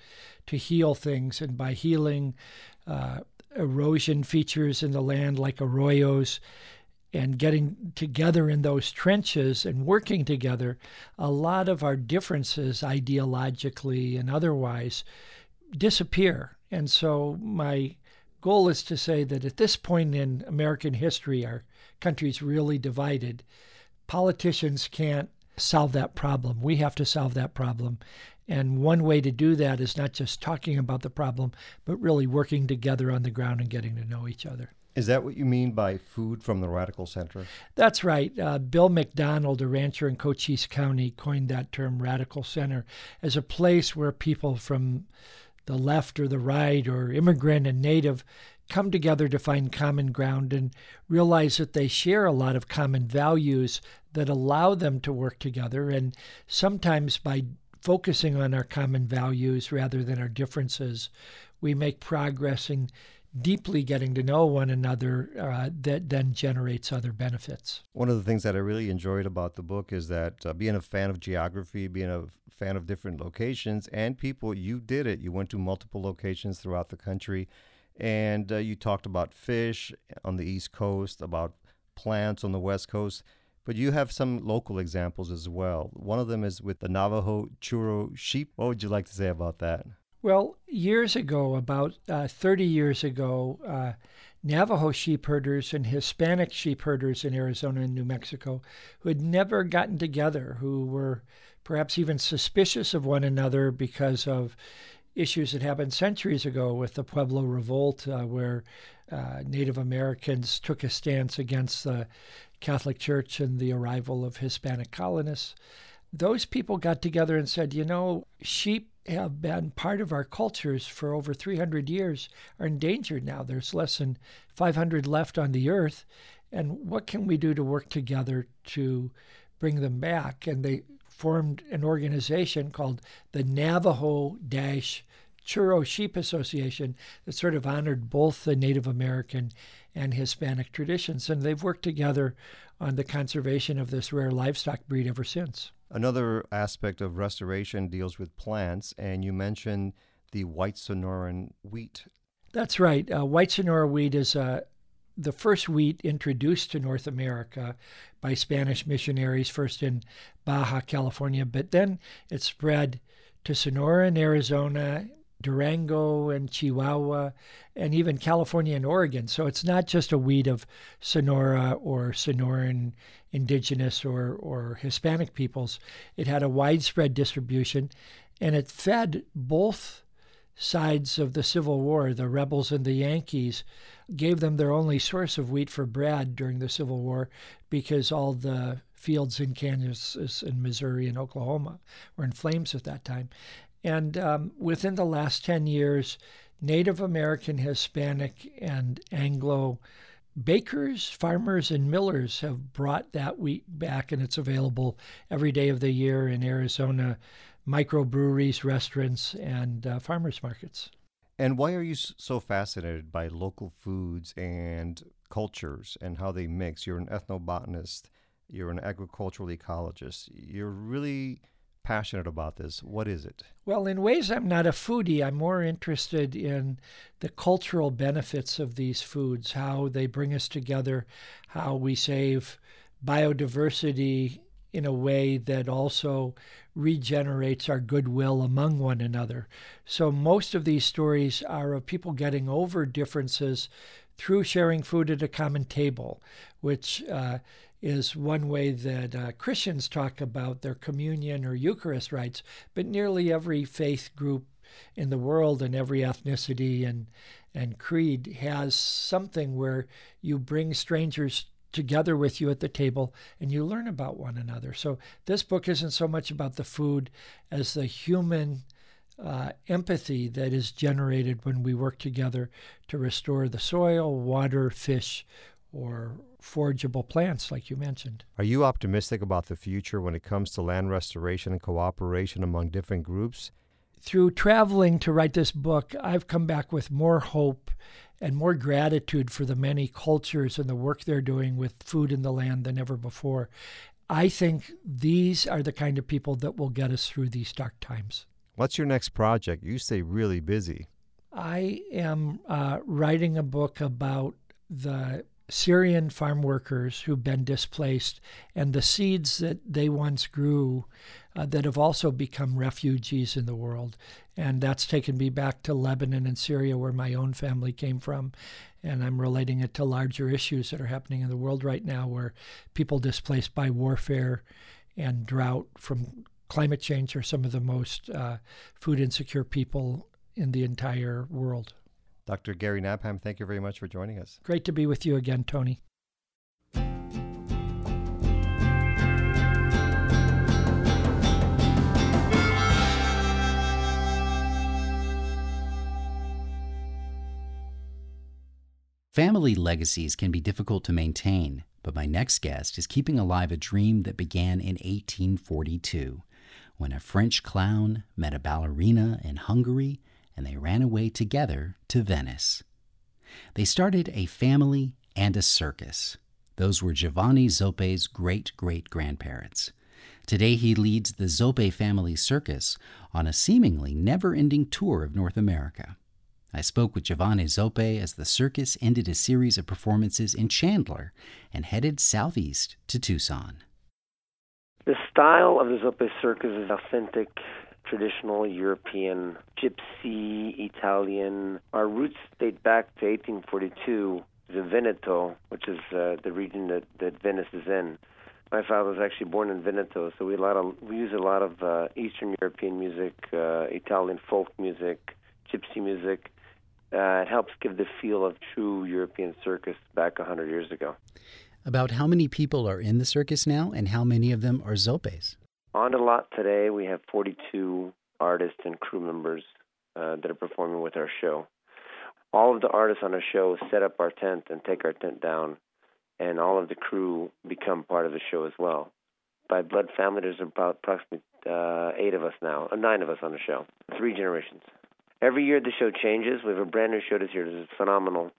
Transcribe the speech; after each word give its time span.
to 0.47 0.57
heal 0.57 0.95
things. 0.95 1.41
And 1.41 1.57
by 1.57 1.73
healing 1.73 2.35
uh, 2.87 3.21
erosion 3.55 4.23
features 4.23 4.83
in 4.83 4.91
the 4.91 5.01
land 5.01 5.39
like 5.39 5.57
arroyos 5.57 6.39
and 7.13 7.39
getting 7.39 7.93
together 7.95 8.51
in 8.51 8.61
those 8.61 8.93
trenches 8.93 9.65
and 9.65 9.87
working 9.87 10.25
together, 10.25 10.77
a 11.19 11.31
lot 11.31 11.69
of 11.69 11.83
our 11.83 11.97
differences 11.97 12.83
ideologically 12.83 14.21
and 14.21 14.31
otherwise 14.31 15.03
disappear. 15.77 16.57
And 16.71 16.91
so 16.91 17.39
my 17.41 17.97
goal 18.43 18.69
is 18.69 18.83
to 18.85 18.97
say 18.97 19.25
that 19.25 19.45
at 19.45 19.57
this 19.57 19.77
point 19.77 20.15
in 20.15 20.45
American 20.47 20.95
history, 20.95 21.47
our 21.47 21.65
country's 22.01 22.43
really 22.43 22.79
divided. 22.79 23.43
Politicians 24.07 24.89
can't 24.89 25.31
solve 25.57 25.93
that 25.93 26.15
problem. 26.15 26.61
We 26.61 26.77
have 26.77 26.95
to 26.97 27.05
solve 27.05 27.35
that 27.35 27.55
problem. 27.55 27.99
And 28.49 28.79
one 28.79 29.03
way 29.03 29.21
to 29.21 29.33
do 29.33 29.57
that 29.57 29.81
is 29.81 29.97
not 29.97 30.13
just 30.13 30.41
talking 30.41 30.79
about 30.79 31.03
the 31.03 31.11
problem, 31.11 31.53
but 31.85 31.97
really 31.97 32.27
working 32.27 32.67
together 32.67 33.11
on 33.11 33.23
the 33.23 33.31
ground 33.31 33.61
and 33.61 33.71
getting 33.71 33.97
to 33.97 34.05
know 34.05 34.29
each 34.29 34.47
other. 34.47 34.71
Is 34.95 35.07
that 35.09 35.25
what 35.25 35.37
you 35.37 35.45
mean 35.45 35.73
by 35.73 35.99
food 35.99 36.43
from 36.43 36.61
the 36.61 36.69
radical 36.69 37.05
center? 37.05 37.45
That's 37.75 38.03
right. 38.03 38.33
Uh, 38.39 38.59
Bill 38.59 38.89
McDonald, 38.89 39.61
a 39.61 39.67
rancher 39.67 40.09
in 40.09 40.17
Cochise 40.17 40.67
County, 40.67 41.11
coined 41.11 41.51
that 41.51 41.71
term 41.71 42.03
radical 42.03 42.43
center 42.43 42.87
as 43.21 43.37
a 43.37 43.43
place 43.43 43.95
where 43.95 44.11
people 44.11 44.57
from 44.57 45.05
the 45.67 45.77
left 45.77 46.19
or 46.19 46.29
the 46.29 46.39
right 46.39 46.89
or 46.89 47.13
immigrant 47.13 47.67
and 47.67 47.83
native 47.83 48.25
come 48.69 48.91
together 48.91 49.29
to 49.29 49.39
find 49.39 49.73
common 49.73 50.13
ground 50.13 50.53
and 50.53 50.73
realize 51.09 51.57
that 51.57 51.73
they 51.73 51.89
share 51.89 52.25
a 52.25 52.33
lot 52.33 52.57
of 52.57 52.69
common 52.69 53.07
values 53.07 53.81
that 54.13 54.29
allow 54.29 54.75
them 54.75 55.01
to 55.01 55.13
work 55.13 55.39
together. 55.39 55.91
And 55.91 56.17
sometimes 56.47 57.19
by 57.19 57.45
focusing 57.81 58.37
on 58.37 58.55
our 58.55 58.65
common 58.65 59.07
values 59.07 59.71
rather 59.71 60.03
than 60.03 60.21
our 60.21 60.29
differences, 60.29 61.11
we 61.61 61.75
make 61.75 62.01
progress 62.01 62.69
in 62.71 62.91
deeply 63.41 63.83
getting 63.83 64.15
to 64.15 64.23
know 64.23 64.47
one 64.47 64.71
another 64.71 65.31
uh, 65.39 65.71
that 65.83 66.09
then 66.09 66.33
generates 66.33 66.93
other 66.93 67.13
benefits. 67.13 67.83
One 67.93 68.09
of 68.09 68.17
the 68.17 68.23
things 68.23 68.43
that 68.45 68.57
I 68.57 68.61
really 68.61 68.91
enjoyed 68.91 69.27
about 69.27 69.57
the 69.57 69.63
book 69.63 69.93
is 69.93 70.09
that 70.09 70.45
uh, 70.47 70.53
being 70.53 70.75
a 70.75 70.81
fan 70.81 71.11
of 71.11 71.21
geography, 71.21 71.87
being 71.87 72.11
a 72.11 72.25
fan 72.51 72.77
of 72.77 72.87
different 72.87 73.21
locations 73.21 73.89
and 73.89 74.17
people, 74.17 74.55
you 74.55 74.81
did 74.81 75.07
it. 75.07 75.21
You 75.21 75.33
went 75.33 75.51
to 75.51 75.59
multiple 75.59 76.01
locations 76.01 76.59
throughout 76.59 76.89
the 76.89 76.97
country 76.97 77.49
and 77.99 78.51
uh, 78.51 78.57
you 78.57 78.75
talked 78.75 79.07
about 79.07 79.35
fish 79.35 79.93
on 80.25 80.37
the 80.37 80.45
East 80.45 80.73
Coast, 80.73 81.21
about 81.21 81.55
plants 81.95 82.45
on 82.45 82.53
the 82.53 82.61
West 82.61 82.89
Coast. 82.89 83.23
But 83.65 83.75
you 83.75 83.91
have 83.91 84.13
some 84.13 84.47
local 84.47 84.79
examples 84.79 85.31
as 85.31 85.49
well. 85.49 85.91
One 85.93 86.21
of 86.21 86.29
them 86.29 86.45
is 86.45 86.63
with 86.63 86.79
the 86.79 86.89
Navajo 86.89 87.49
Churro 87.61 88.17
sheep. 88.17 88.53
What 88.55 88.69
would 88.69 88.83
you 88.83 88.89
like 88.89 89.07
to 89.07 89.15
say 89.15 89.27
about 89.27 89.59
that? 89.59 89.87
Well, 90.23 90.57
years 90.67 91.17
ago, 91.17 91.57
about 91.57 91.99
uh, 92.09 92.29
30 92.29 92.65
years 92.65 93.03
ago, 93.03 93.59
uh, 93.67 93.93
Navajo 94.43 94.93
sheep 94.93 95.27
herders 95.27 95.75
and 95.75 95.87
Hispanic 95.87 96.53
sheep 96.53 96.83
herders 96.83 97.25
in 97.25 97.35
Arizona 97.35 97.81
and 97.81 97.95
New 97.95 98.05
Mexico 98.05 98.63
who 99.01 99.09
had 99.09 99.21
never 99.21 99.65
gotten 99.65 99.99
together, 99.99 100.59
who 100.61 100.87
were 100.87 101.23
perhaps 101.65 101.99
even 101.99 102.19
suspicious 102.19 102.95
of 102.95 103.05
one 103.05 103.25
another 103.25 103.73
because 103.73 104.29
of 104.29 104.57
issues 105.17 105.53
that 105.53 105.63
happened 105.63 105.93
centuries 105.93 106.45
ago 106.45 106.75
with 106.75 106.95
the 106.95 107.03
Pueblo 107.03 107.43
Revolt, 107.43 108.07
uh, 108.07 108.21
where 108.21 108.63
uh, 109.11 109.43
Native 109.47 109.79
Americans 109.79 110.61
took 110.61 110.85
a 110.85 110.91
stance 110.91 111.39
against 111.39 111.85
the 111.85 112.07
Catholic 112.61 112.99
Church 112.99 113.41
and 113.41 113.59
the 113.59 113.73
arrival 113.73 114.25
of 114.25 114.37
Hispanic 114.37 114.91
colonists. 114.91 115.55
Those 116.13 116.45
people 116.45 116.77
got 116.77 117.03
together 117.03 117.37
and 117.37 117.49
said, 117.49 117.75
you 117.75 117.85
know, 117.85 118.27
sheep 118.43 118.91
have 119.09 119.41
been 119.41 119.71
part 119.71 120.01
of 120.01 120.13
our 120.13 120.25
cultures 120.25 120.87
for 120.87 121.15
over 121.15 121.33
300 121.33 121.89
years 121.89 122.29
are 122.59 122.67
endangered 122.67 123.25
now. 123.25 123.43
There's 123.43 123.75
less 123.75 123.99
than 123.99 124.19
500 124.55 125.07
left 125.07 125.39
on 125.39 125.53
the 125.53 125.71
earth. 125.71 126.05
And 126.53 126.89
what 126.89 127.07
can 127.07 127.27
we 127.27 127.37
do 127.37 127.55
to 127.55 127.63
work 127.63 127.89
together 127.89 128.49
to 128.67 129.11
bring 129.59 129.81
them 129.81 130.01
back? 130.01 130.47
And 130.47 130.65
they 130.65 130.83
formed 131.09 131.63
an 131.71 131.85
organization 131.85 132.71
called 132.71 133.01
the 133.33 133.43
Navajo 133.43 134.37
Dash 134.47 135.05
Churro 135.47 135.85
Sheep 135.87 136.17
Association 136.17 136.97
that 137.25 137.33
sort 137.33 137.55
of 137.55 137.67
honored 137.67 138.11
both 138.11 138.45
the 138.45 138.57
Native 138.57 138.87
American 138.87 139.53
and 139.95 140.15
Hispanic 140.15 140.73
traditions. 140.73 141.31
And 141.31 141.43
they've 141.43 141.63
worked 141.63 141.83
together 141.83 142.35
on 142.81 142.97
the 142.97 143.05
conservation 143.05 143.79
of 143.79 143.91
this 143.91 144.13
rare 144.13 144.31
livestock 144.31 144.81
breed 144.89 145.07
ever 145.07 145.25
since. 145.25 145.71
Another 145.91 146.45
aspect 146.51 147.01
of 147.01 147.17
restoration 147.17 147.89
deals 147.89 148.19
with 148.19 148.37
plants, 148.37 148.93
and 148.99 149.25
you 149.25 149.33
mentioned 149.33 149.93
the 150.33 150.45
white 150.45 150.75
Sonoran 150.75 151.53
wheat. 151.63 152.05
That's 152.53 152.81
right. 152.81 153.11
Uh, 153.11 153.25
white 153.25 153.53
Sonora 153.53 153.87
wheat 153.87 154.15
is 154.15 154.35
uh, 154.35 154.63
the 155.17 155.33
first 155.33 155.69
wheat 155.69 156.01
introduced 156.03 156.73
to 156.73 156.81
North 156.81 157.07
America 157.07 157.77
by 158.21 158.35
Spanish 158.35 158.87
missionaries, 158.87 159.49
first 159.49 159.83
in 159.83 160.03
Baja 160.45 160.81
California, 160.81 161.47
but 161.47 161.71
then 161.71 161.99
it 162.31 162.43
spread 162.43 163.01
to 163.45 163.55
Sonora 163.55 164.09
and 164.09 164.19
Arizona, 164.19 165.07
Durango 165.41 166.31
and 166.31 166.51
Chihuahua, 166.51 167.31
and 167.75 167.95
even 167.95 168.19
California 168.19 168.75
and 168.75 168.87
Oregon. 168.87 169.29
So 169.29 169.47
it's 169.47 169.65
not 169.65 169.87
just 169.87 170.13
a 170.13 170.19
wheat 170.19 170.47
of 170.47 170.67
Sonora 171.01 171.73
or 171.73 172.13
Sonoran 172.13 172.93
indigenous 173.33 174.05
or, 174.05 174.35
or 174.35 174.79
Hispanic 174.81 175.35
peoples. 175.35 175.79
It 176.17 176.27
had 176.27 176.43
a 176.43 176.49
widespread 176.49 177.15
distribution 177.15 177.91
and 178.41 178.55
it 178.55 178.69
fed 178.69 179.25
both 179.35 180.03
sides 180.55 181.19
of 181.19 181.35
the 181.35 181.43
Civil 181.43 181.83
War, 181.83 182.15
the 182.15 182.29
rebels 182.29 182.73
and 182.73 182.85
the 182.85 182.95
Yankees, 182.95 183.63
gave 184.15 184.41
them 184.41 184.57
their 184.57 184.73
only 184.73 184.99
source 184.99 185.37
of 185.37 185.51
wheat 185.51 185.69
for 185.69 185.85
bread 185.85 186.35
during 186.35 186.59
the 186.59 186.69
Civil 186.69 187.03
War 187.03 187.29
because 187.69 188.11
all 188.11 188.33
the 188.33 188.81
fields 188.95 189.39
in 189.39 189.53
Kansas 189.53 190.43
and 190.43 190.63
Missouri 190.63 191.07
and 191.07 191.19
Oklahoma 191.19 191.79
were 192.17 192.25
in 192.25 192.33
flames 192.33 192.75
at 192.75 192.85
that 192.85 193.05
time. 193.05 193.29
And 193.87 194.19
um, 194.19 194.51
within 194.59 194.97
the 194.97 195.05
last 195.05 195.45
10 195.45 195.69
years, 195.69 196.19
Native 196.61 197.01
American, 197.01 197.59
Hispanic, 197.59 198.53
and 198.61 198.99
Anglo 199.13 199.79
bakers, 200.43 201.09
farmers, 201.09 201.71
and 201.71 201.89
millers 201.89 202.41
have 202.41 202.73
brought 202.73 203.13
that 203.13 203.39
wheat 203.39 203.63
back, 203.79 204.11
and 204.11 204.21
it's 204.21 204.39
available 204.39 204.99
every 205.31 205.53
day 205.53 205.69
of 205.69 205.79
the 205.79 205.93
year 205.93 206.27
in 206.27 206.43
Arizona 206.43 207.17
microbreweries, 207.67 208.65
restaurants, 208.65 209.35
and 209.37 209.87
uh, 209.87 210.01
farmers 210.01 210.43
markets. 210.43 210.91
And 211.39 211.57
why 211.57 211.75
are 211.75 211.83
you 211.83 211.95
so 211.95 212.41
fascinated 212.41 213.13
by 213.13 213.29
local 213.29 213.73
foods 213.79 214.35
and 214.37 215.01
cultures 215.31 215.97
and 216.01 216.19
how 216.19 216.33
they 216.33 216.49
mix? 216.49 216.89
You're 216.89 216.99
an 216.99 217.07
ethnobotanist, 217.07 218.11
you're 218.49 218.73
an 218.73 218.81
agricultural 218.81 219.49
ecologist. 219.49 220.29
You're 220.35 220.71
really 220.71 221.41
passionate 221.87 222.27
about 222.27 222.57
this. 222.57 222.83
What 222.83 223.07
is 223.07 223.25
it? 223.25 223.45
Well, 223.65 223.87
in 223.87 224.03
ways, 224.03 224.29
I'm 224.29 224.49
not 224.49 224.67
a 224.67 224.73
foodie. 224.73 225.25
I'm 225.25 225.37
more 225.37 225.63
interested 225.63 226.35
in 226.35 226.81
the 227.21 227.29
cultural 227.29 227.93
benefits 227.93 228.59
of 228.59 228.75
these 228.75 229.03
foods, 229.03 229.53
how 229.53 229.87
they 229.87 230.07
bring 230.07 230.35
us 230.35 230.49
together, 230.49 231.07
how 231.47 231.77
we 231.77 231.95
save 231.95 232.59
biodiversity 233.05 234.41
in 234.73 234.85
a 234.85 234.93
way 234.93 235.39
that 235.39 235.69
also 235.69 236.35
regenerates 236.75 237.69
our 237.69 237.79
goodwill 237.79 238.43
among 238.43 238.81
one 238.81 239.01
another. 239.01 239.47
So, 239.85 240.11
most 240.11 240.57
of 240.57 240.65
these 240.65 240.85
stories 240.85 241.41
are 241.45 241.73
of 241.73 241.87
people 241.87 242.13
getting 242.15 242.49
over 242.49 242.85
differences 242.85 243.69
through 244.19 244.43
sharing 244.43 244.83
food 244.83 245.09
at 245.09 245.23
a 245.23 245.29
common 245.29 245.65
table, 245.65 246.21
which 246.61 247.05
uh, 247.05 247.39
is 247.83 248.17
one 248.17 248.49
way 248.49 248.71
that 248.73 249.15
uh, 249.15 249.33
Christians 249.33 249.89
talk 249.89 250.21
about 250.21 250.63
their 250.63 250.75
communion 250.75 251.45
or 251.45 251.55
Eucharist 251.55 252.13
rites, 252.13 252.43
but 252.75 252.87
nearly 252.87 253.33
every 253.33 253.65
faith 253.65 254.11
group 254.17 254.47
in 254.95 255.11
the 255.11 255.19
world 255.19 255.63
and 255.63 255.75
every 255.75 256.01
ethnicity 256.01 256.87
and 256.87 257.07
and 257.55 257.79
creed 257.79 258.39
has 258.41 258.75
something 258.75 259.57
where 259.57 259.87
you 260.21 260.39
bring 260.39 260.75
strangers 260.75 261.47
together 261.73 262.17
with 262.17 262.39
you 262.41 262.51
at 262.51 262.61
the 262.61 262.69
table 262.69 263.15
and 263.41 263.51
you 263.51 263.65
learn 263.65 263.89
about 263.89 264.19
one 264.19 264.37
another. 264.37 264.75
So 264.75 264.99
this 265.25 265.43
book 265.43 265.67
isn't 265.67 265.93
so 265.93 266.07
much 266.07 266.31
about 266.31 266.57
the 266.57 266.65
food 266.65 267.09
as 267.51 267.73
the 267.73 267.87
human 267.87 268.65
uh, 269.23 269.53
empathy 269.69 270.29
that 270.29 270.53
is 270.53 270.71
generated 270.71 271.45
when 271.45 271.63
we 271.63 271.73
work 271.73 271.99
together 271.99 272.51
to 272.89 272.99
restore 272.99 273.49
the 273.49 273.59
soil, 273.59 274.19
water, 274.21 274.69
fish, 274.69 275.25
or 275.73 276.17
forageable 276.41 277.09
plants, 277.09 277.51
like 277.51 277.71
you 277.71 277.77
mentioned. 277.77 278.25
Are 278.39 278.45
you 278.45 278.65
optimistic 278.65 279.23
about 279.23 279.47
the 279.47 279.57
future 279.57 280.01
when 280.01 280.15
it 280.15 280.23
comes 280.23 280.51
to 280.53 280.63
land 280.63 280.91
restoration 280.91 281.53
and 281.53 281.63
cooperation 281.63 282.43
among 282.43 282.69
different 282.69 283.03
groups? 283.03 283.51
Through 284.01 284.33
traveling 284.33 284.99
to 285.01 285.13
write 285.13 285.33
this 285.33 285.53
book, 285.53 285.95
I've 286.01 286.27
come 286.27 286.47
back 286.47 286.73
with 286.73 286.91
more 286.91 287.21
hope 287.21 287.71
and 288.21 288.37
more 288.37 288.55
gratitude 288.55 289.31
for 289.31 289.45
the 289.45 289.57
many 289.57 289.89
cultures 289.89 290.59
and 290.59 290.69
the 290.69 290.75
work 290.75 291.05
they're 291.05 291.21
doing 291.21 291.57
with 291.57 291.75
food 291.85 292.13
in 292.13 292.23
the 292.23 292.33
land 292.33 292.65
than 292.65 292.79
ever 292.79 292.97
before. 292.97 293.49
I 294.09 294.29
think 294.29 294.73
these 294.85 295.47
are 295.47 295.63
the 295.63 295.73
kind 295.73 295.99
of 295.99 296.07
people 296.07 296.37
that 296.37 296.57
will 296.57 296.69
get 296.69 296.93
us 296.93 297.09
through 297.09 297.31
these 297.31 297.53
dark 297.53 297.75
times. 297.81 298.27
What's 298.55 298.79
your 298.79 298.87
next 298.87 299.11
project? 299.11 299.65
You 299.65 299.79
stay 299.79 300.03
really 300.03 300.41
busy. 300.41 300.87
I 301.33 301.83
am 301.93 302.41
uh, 302.49 302.79
writing 302.87 303.37
a 303.37 303.43
book 303.43 303.81
about 303.81 304.35
the 304.71 305.25
Syrian 305.49 306.11
farm 306.11 306.43
workers 306.43 307.03
who've 307.03 307.23
been 307.23 307.45
displaced 307.45 308.21
and 308.55 308.73
the 308.73 308.83
seeds 308.83 309.39
that 309.39 309.59
they 309.65 309.89
once 309.89 310.27
grew 310.27 310.87
uh, 311.37 311.47
that 311.47 311.65
have 311.65 311.79
also 311.79 312.11
become 312.11 312.59
refugees 312.59 313.37
in 313.37 313.47
the 313.47 313.55
world. 313.55 313.97
And 314.37 314.61
that's 314.61 314.87
taken 314.87 315.17
me 315.17 315.31
back 315.31 315.63
to 315.63 315.75
Lebanon 315.75 316.27
and 316.27 316.37
Syria, 316.37 316.77
where 316.77 316.93
my 316.93 317.15
own 317.15 317.33
family 317.33 317.73
came 317.73 318.01
from. 318.01 318.33
And 318.83 319.05
I'm 319.05 319.21
relating 319.21 319.61
it 319.61 319.73
to 319.75 319.85
larger 319.85 320.29
issues 320.29 320.71
that 320.71 320.81
are 320.81 320.87
happening 320.87 321.21
in 321.21 321.29
the 321.29 321.37
world 321.37 321.63
right 321.63 321.85
now, 321.85 322.09
where 322.09 322.35
people 322.75 322.99
displaced 322.99 323.55
by 323.55 323.71
warfare 323.71 324.43
and 324.97 325.27
drought 325.27 325.69
from 325.77 326.25
climate 326.49 326.81
change 326.81 327.15
are 327.15 327.23
some 327.23 327.45
of 327.45 327.53
the 327.53 327.61
most 327.61 328.11
uh, 328.11 328.39
food 328.75 328.99
insecure 328.99 329.45
people 329.45 330.09
in 330.35 330.53
the 330.53 330.65
entire 330.65 331.27
world. 331.31 331.73
Dr. 332.27 332.55
Gary 332.55 332.83
Nabhan, 332.83 333.23
thank 333.23 333.39
you 333.39 333.47
very 333.47 333.61
much 333.61 333.79
for 333.79 333.87
joining 333.87 334.19
us. 334.19 334.41
Great 334.43 334.65
to 334.65 334.73
be 334.73 334.85
with 334.85 335.07
you 335.07 335.15
again, 335.15 335.45
Tony. 335.45 335.81
Family 349.15 349.55
legacies 349.55 350.15
can 350.15 350.31
be 350.31 350.41
difficult 350.41 350.85
to 350.85 350.93
maintain, 350.93 351.65
but 351.83 351.95
my 351.95 352.05
next 352.05 352.41
guest 352.41 352.77
is 352.77 352.87
keeping 352.87 353.19
alive 353.19 353.51
a 353.51 353.57
dream 353.57 354.03
that 354.03 354.17
began 354.17 354.61
in 354.61 354.75
1842 354.75 356.23
when 356.77 356.93
a 356.93 357.01
French 357.01 357.43
clown 357.43 358.03
met 358.15 358.35
a 358.35 358.39
ballerina 358.39 359.19
in 359.25 359.37
Hungary 359.37 360.01
and 360.37 360.47
they 360.47 360.57
ran 360.57 360.83
away 360.83 361.09
together 361.09 361.77
to 361.89 362.03
Venice. 362.03 362.63
They 363.55 363.65
started 363.65 364.11
a 364.15 364.27
family 364.27 364.93
and 365.15 365.37
a 365.37 365.43
circus. 365.43 366.17
Those 366.57 366.83
were 366.83 366.93
Giovanni 366.93 367.49
Zoppe's 367.49 368.07
great 368.07 368.53
great 368.57 368.91
grandparents. 368.91 369.73
Today 370.27 370.57
he 370.57 370.75
leads 370.75 371.13
the 371.13 371.29
Zoppe 371.29 371.73
family 371.73 372.17
circus 372.17 372.77
on 373.15 373.27
a 373.27 373.33
seemingly 373.33 373.95
never 373.95 374.35
ending 374.35 374.67
tour 374.67 375.05
of 375.05 375.15
North 375.15 375.37
America. 375.37 375.97
I 376.53 376.63
spoke 376.63 376.95
with 376.95 377.05
Giovanni 377.05 377.45
Zoppe 377.45 378.01
as 378.01 378.15
the 378.15 378.25
circus 378.25 378.79
ended 378.81 379.09
a 379.09 379.15
series 379.15 379.59
of 379.59 379.67
performances 379.67 380.35
in 380.35 380.49
Chandler 380.49 381.13
and 381.53 381.67
headed 381.67 382.01
southeast 382.01 382.77
to 382.89 382.99
Tucson. 382.99 383.59
The 384.87 384.95
style 385.11 385.61
of 385.61 385.69
the 385.69 385.79
Zoppe 385.79 386.09
circus 386.23 386.51
is 386.51 386.71
authentic 386.71 387.29
traditional 387.87 388.47
European, 388.47 389.37
gypsy, 389.61 390.59
Italian. 390.59 391.61
Our 391.73 391.89
roots 391.89 392.17
date 392.39 392.63
back 392.63 392.95
to 393.01 393.07
1842, 393.07 394.23
the 394.49 394.63
Veneto, 394.63 395.37
which 395.49 395.69
is 395.69 395.79
uh, 395.93 396.17
the 396.23 396.33
region 396.33 396.69
that, 396.69 396.85
that 396.99 397.21
Venice 397.23 397.47
is 397.53 397.67
in. 397.67 397.99
My 398.53 398.63
father 398.63 398.91
was 398.91 398.99
actually 399.01 399.31
born 399.31 399.51
in 399.51 399.63
Veneto, 399.63 400.13
so 400.19 400.25
we 400.25 400.35
a 400.35 400.39
lot 400.39 400.57
of 400.57 400.81
we 400.81 400.97
use 400.97 401.13
a 401.13 401.19
lot 401.19 401.43
of 401.43 401.63
uh, 401.63 401.89
Eastern 401.97 402.37
European 402.41 402.79
music, 402.79 403.13
uh, 403.33 403.67
Italian 403.71 404.21
folk 404.31 404.53
music, 404.59 405.17
gypsy 405.53 405.83
music. 405.83 406.31
Uh, 406.93 407.23
it 407.23 407.29
helps 407.29 407.53
give 407.61 407.77
the 407.77 407.87
feel 408.01 408.25
of 408.25 408.37
true 408.55 408.85
European 408.85 409.35
circus 409.43 409.77
back 409.97 410.19
hundred 410.19 410.49
years 410.49 410.71
ago. 410.71 410.95
About 411.65 411.91
how 411.91 412.07
many 412.07 412.29
people 412.29 412.69
are 412.69 412.81
in 412.81 412.99
the 412.99 413.05
circus 413.05 413.49
now, 413.49 413.73
and 413.75 413.89
how 413.89 414.05
many 414.05 414.31
of 414.31 414.43
them 414.43 414.63
are 414.65 414.75
Zoppes? 414.75 415.35
On 415.77 415.93
the 415.93 415.99
lot 415.99 416.29
today, 416.35 416.71
we 416.71 416.87
have 416.87 417.01
42 417.13 417.93
artists 418.19 418.57
and 418.65 418.81
crew 418.81 418.99
members 418.99 419.43
uh, 419.95 420.17
that 420.17 420.31
are 420.31 420.35
performing 420.35 420.81
with 420.81 420.97
our 420.97 421.11
show. 421.21 421.47
All 422.33 422.55
of 422.55 422.63
the 422.63 422.69
artists 422.69 423.03
on 423.05 423.13
our 423.13 423.23
show 423.31 423.59
set 423.71 423.83
up 423.83 423.97
our 424.01 424.11
tent 424.11 424.45
and 424.49 424.65
take 424.65 424.87
our 424.87 424.95
tent 424.95 425.21
down, 425.21 425.59
and 426.19 426.41
all 426.41 426.59
of 426.59 426.71
the 426.71 426.75
crew 426.75 427.31
become 427.47 427.83
part 427.83 428.07
of 428.07 428.13
the 428.13 428.21
show 428.31 428.45
as 428.45 428.55
well. 428.59 428.91
By 429.51 429.61
blood 429.61 429.91
family, 429.95 430.23
there's 430.23 430.41
about 430.41 430.79
approximately 430.83 431.21
uh, 431.47 431.91
eight 431.99 432.15
of 432.15 432.25
us 432.25 432.33
now, 432.41 432.71
uh, 432.73 432.77
nine 432.77 433.03
of 433.03 433.11
us 433.11 433.19
on 433.23 433.33
the 433.33 433.39
show, 433.47 433.67
three 433.99 434.15
generations. 434.15 434.63
Every 435.21 435.45
year 435.45 435.61
the 435.61 435.73
show 435.79 435.91
changes. 435.91 436.41
We 436.43 436.53
have 436.53 436.59
a 436.59 436.65
brand 436.65 436.93
new 436.93 437.03
show 437.07 437.19
this 437.19 437.35
year. 437.35 437.47
Is 437.47 437.69
phenomenal, 437.77 438.31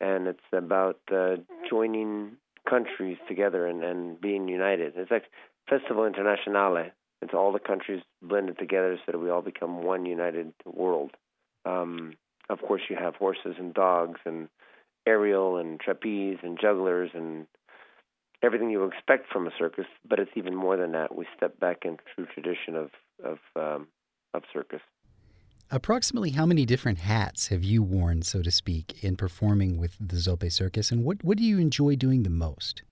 and 0.00 0.26
it's 0.26 0.40
about 0.52 0.98
uh, 1.14 1.36
joining 1.70 2.32
countries 2.68 3.18
together 3.28 3.66
and, 3.66 3.84
and 3.84 4.20
being 4.20 4.48
united. 4.48 4.94
It's 4.96 5.10
like 5.10 5.24
Festival 5.68 6.04
Internationale. 6.04 6.90
It's 7.22 7.34
all 7.34 7.52
the 7.52 7.58
countries 7.58 8.02
blended 8.22 8.58
together 8.58 8.98
so 9.04 9.12
that 9.12 9.18
we 9.18 9.30
all 9.30 9.42
become 9.42 9.82
one 9.82 10.06
united 10.06 10.52
world. 10.64 11.12
Um, 11.64 12.14
of 12.48 12.60
course, 12.60 12.82
you 12.88 12.96
have 12.96 13.14
horses 13.16 13.56
and 13.58 13.74
dogs 13.74 14.20
and 14.24 14.48
aerial 15.06 15.56
and 15.56 15.78
trapeze 15.78 16.38
and 16.42 16.58
jugglers 16.60 17.10
and 17.14 17.46
everything 18.42 18.70
you 18.70 18.84
expect 18.84 19.30
from 19.30 19.46
a 19.46 19.50
circus, 19.58 19.86
but 20.08 20.18
it's 20.18 20.30
even 20.34 20.54
more 20.54 20.76
than 20.76 20.92
that. 20.92 21.14
We 21.14 21.26
step 21.36 21.60
back 21.60 21.84
in 21.84 21.98
true 22.14 22.26
tradition 22.26 22.74
of 22.74 22.90
of 23.24 23.38
um, 23.56 23.88
of 24.34 24.42
circus. 24.52 24.80
Approximately 25.70 26.30
how 26.30 26.46
many 26.46 26.66
different 26.66 26.98
hats 26.98 27.48
have 27.48 27.62
you 27.62 27.80
worn, 27.82 28.22
so 28.22 28.42
to 28.42 28.50
speak, 28.50 29.04
in 29.04 29.14
performing 29.14 29.78
with 29.78 29.96
the 30.00 30.16
Zoppe 30.16 30.50
Circus, 30.50 30.90
and 30.90 31.04
what 31.04 31.22
what 31.22 31.38
do 31.38 31.44
you 31.44 31.58
enjoy 31.58 31.96
doing 31.96 32.22
the 32.22 32.30
most? 32.30 32.82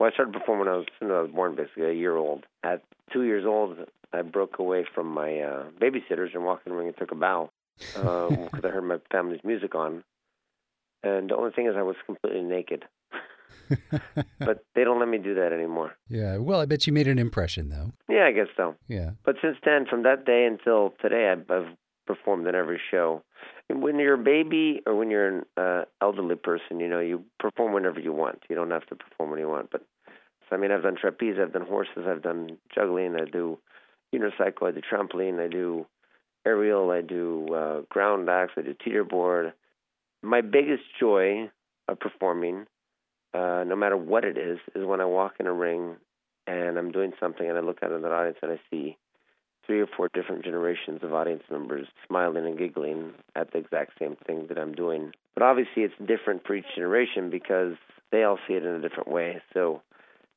Well, 0.00 0.08
I 0.10 0.14
started 0.14 0.32
performing 0.32 0.64
when 0.64 0.74
I 0.74 0.78
was 0.78 0.86
when 0.98 1.10
I 1.10 1.20
was 1.20 1.30
born, 1.30 1.54
basically 1.54 1.84
a 1.84 1.92
year 1.92 2.16
old. 2.16 2.46
At 2.64 2.82
two 3.12 3.24
years 3.24 3.44
old, 3.46 3.76
I 4.14 4.22
broke 4.22 4.58
away 4.58 4.86
from 4.94 5.08
my 5.08 5.40
uh, 5.40 5.64
babysitters 5.80 6.34
and 6.34 6.42
walked 6.42 6.66
in 6.66 6.72
the 6.72 6.78
ring 6.78 6.88
and 6.88 6.96
took 6.96 7.12
a 7.12 7.14
bow 7.14 7.50
because 7.78 8.30
um, 8.32 8.48
I 8.64 8.68
heard 8.68 8.84
my 8.84 8.96
family's 9.12 9.44
music 9.44 9.74
on. 9.74 10.02
And 11.02 11.28
the 11.30 11.36
only 11.36 11.50
thing 11.52 11.66
is, 11.66 11.74
I 11.76 11.82
was 11.82 11.96
completely 12.06 12.42
naked. 12.42 12.86
but 14.38 14.64
they 14.74 14.84
don't 14.84 14.98
let 14.98 15.08
me 15.08 15.18
do 15.18 15.34
that 15.34 15.52
anymore. 15.52 15.92
Yeah, 16.08 16.38
well, 16.38 16.60
I 16.60 16.66
bet 16.66 16.86
you 16.86 16.92
made 16.92 17.06
an 17.06 17.18
impression, 17.18 17.68
though. 17.68 17.92
Yeah, 18.08 18.24
I 18.24 18.32
guess 18.32 18.48
so. 18.56 18.74
Yeah. 18.88 19.12
But 19.24 19.36
since 19.42 19.56
then, 19.64 19.86
from 19.88 20.02
that 20.02 20.24
day 20.24 20.44
until 20.44 20.94
today, 21.00 21.30
I've, 21.30 21.50
I've 21.50 21.76
performed 22.06 22.46
in 22.46 22.54
every 22.54 22.80
show. 22.90 23.22
When 23.72 23.98
you're 23.98 24.14
a 24.14 24.18
baby 24.18 24.82
or 24.86 24.94
when 24.94 25.10
you're 25.10 25.28
an 25.28 25.44
uh, 25.56 25.84
elderly 26.02 26.36
person, 26.36 26.80
you 26.80 26.88
know, 26.88 27.00
you 27.00 27.24
perform 27.38 27.72
whenever 27.72 28.00
you 28.00 28.12
want. 28.12 28.42
You 28.48 28.56
don't 28.56 28.70
have 28.70 28.86
to 28.86 28.96
perform 28.96 29.30
when 29.30 29.38
you 29.38 29.48
want. 29.48 29.70
But 29.70 29.84
so, 30.06 30.56
I 30.56 30.58
mean, 30.58 30.72
I've 30.72 30.82
done 30.82 30.96
trapeze, 30.96 31.36
I've 31.40 31.52
done 31.52 31.66
horses, 31.66 32.04
I've 32.06 32.22
done 32.22 32.58
juggling, 32.74 33.16
I 33.16 33.24
do 33.24 33.58
unicycle, 34.14 34.68
I 34.68 34.72
do 34.72 34.80
trampoline, 34.80 35.44
I 35.44 35.48
do 35.48 35.86
aerial, 36.44 36.90
I 36.90 37.02
do 37.02 37.46
uh, 37.54 37.80
ground 37.88 38.28
axe, 38.28 38.52
I 38.56 38.62
do 38.62 38.74
teeterboard. 38.74 39.52
My 40.22 40.40
biggest 40.40 40.82
joy 40.98 41.50
of 41.88 42.00
performing, 42.00 42.66
uh, 43.34 43.64
no 43.66 43.76
matter 43.76 43.96
what 43.96 44.24
it 44.24 44.36
is, 44.36 44.58
is 44.74 44.84
when 44.84 45.00
I 45.00 45.04
walk 45.04 45.34
in 45.38 45.46
a 45.46 45.52
ring 45.52 45.96
and 46.46 46.78
I'm 46.78 46.90
doing 46.90 47.12
something 47.20 47.48
and 47.48 47.56
I 47.56 47.60
look 47.60 47.82
out 47.82 47.92
in 47.92 48.02
the 48.02 48.10
audience 48.10 48.38
and 48.42 48.52
I 48.52 48.60
see 48.70 48.96
three 49.70 49.80
or 49.80 49.86
four 49.86 50.10
different 50.12 50.44
generations 50.44 50.98
of 51.04 51.14
audience 51.14 51.44
members 51.48 51.86
smiling 52.04 52.44
and 52.44 52.58
giggling 52.58 53.12
at 53.36 53.52
the 53.52 53.58
exact 53.58 53.92
same 54.00 54.16
thing 54.26 54.46
that 54.48 54.58
I'm 54.58 54.72
doing. 54.72 55.12
But 55.34 55.44
obviously, 55.44 55.84
it's 55.84 55.94
different 56.04 56.44
for 56.44 56.56
each 56.56 56.64
generation 56.74 57.30
because 57.30 57.74
they 58.10 58.24
all 58.24 58.36
see 58.48 58.54
it 58.54 58.64
in 58.64 58.74
a 58.74 58.80
different 58.80 59.06
way. 59.06 59.40
So 59.54 59.80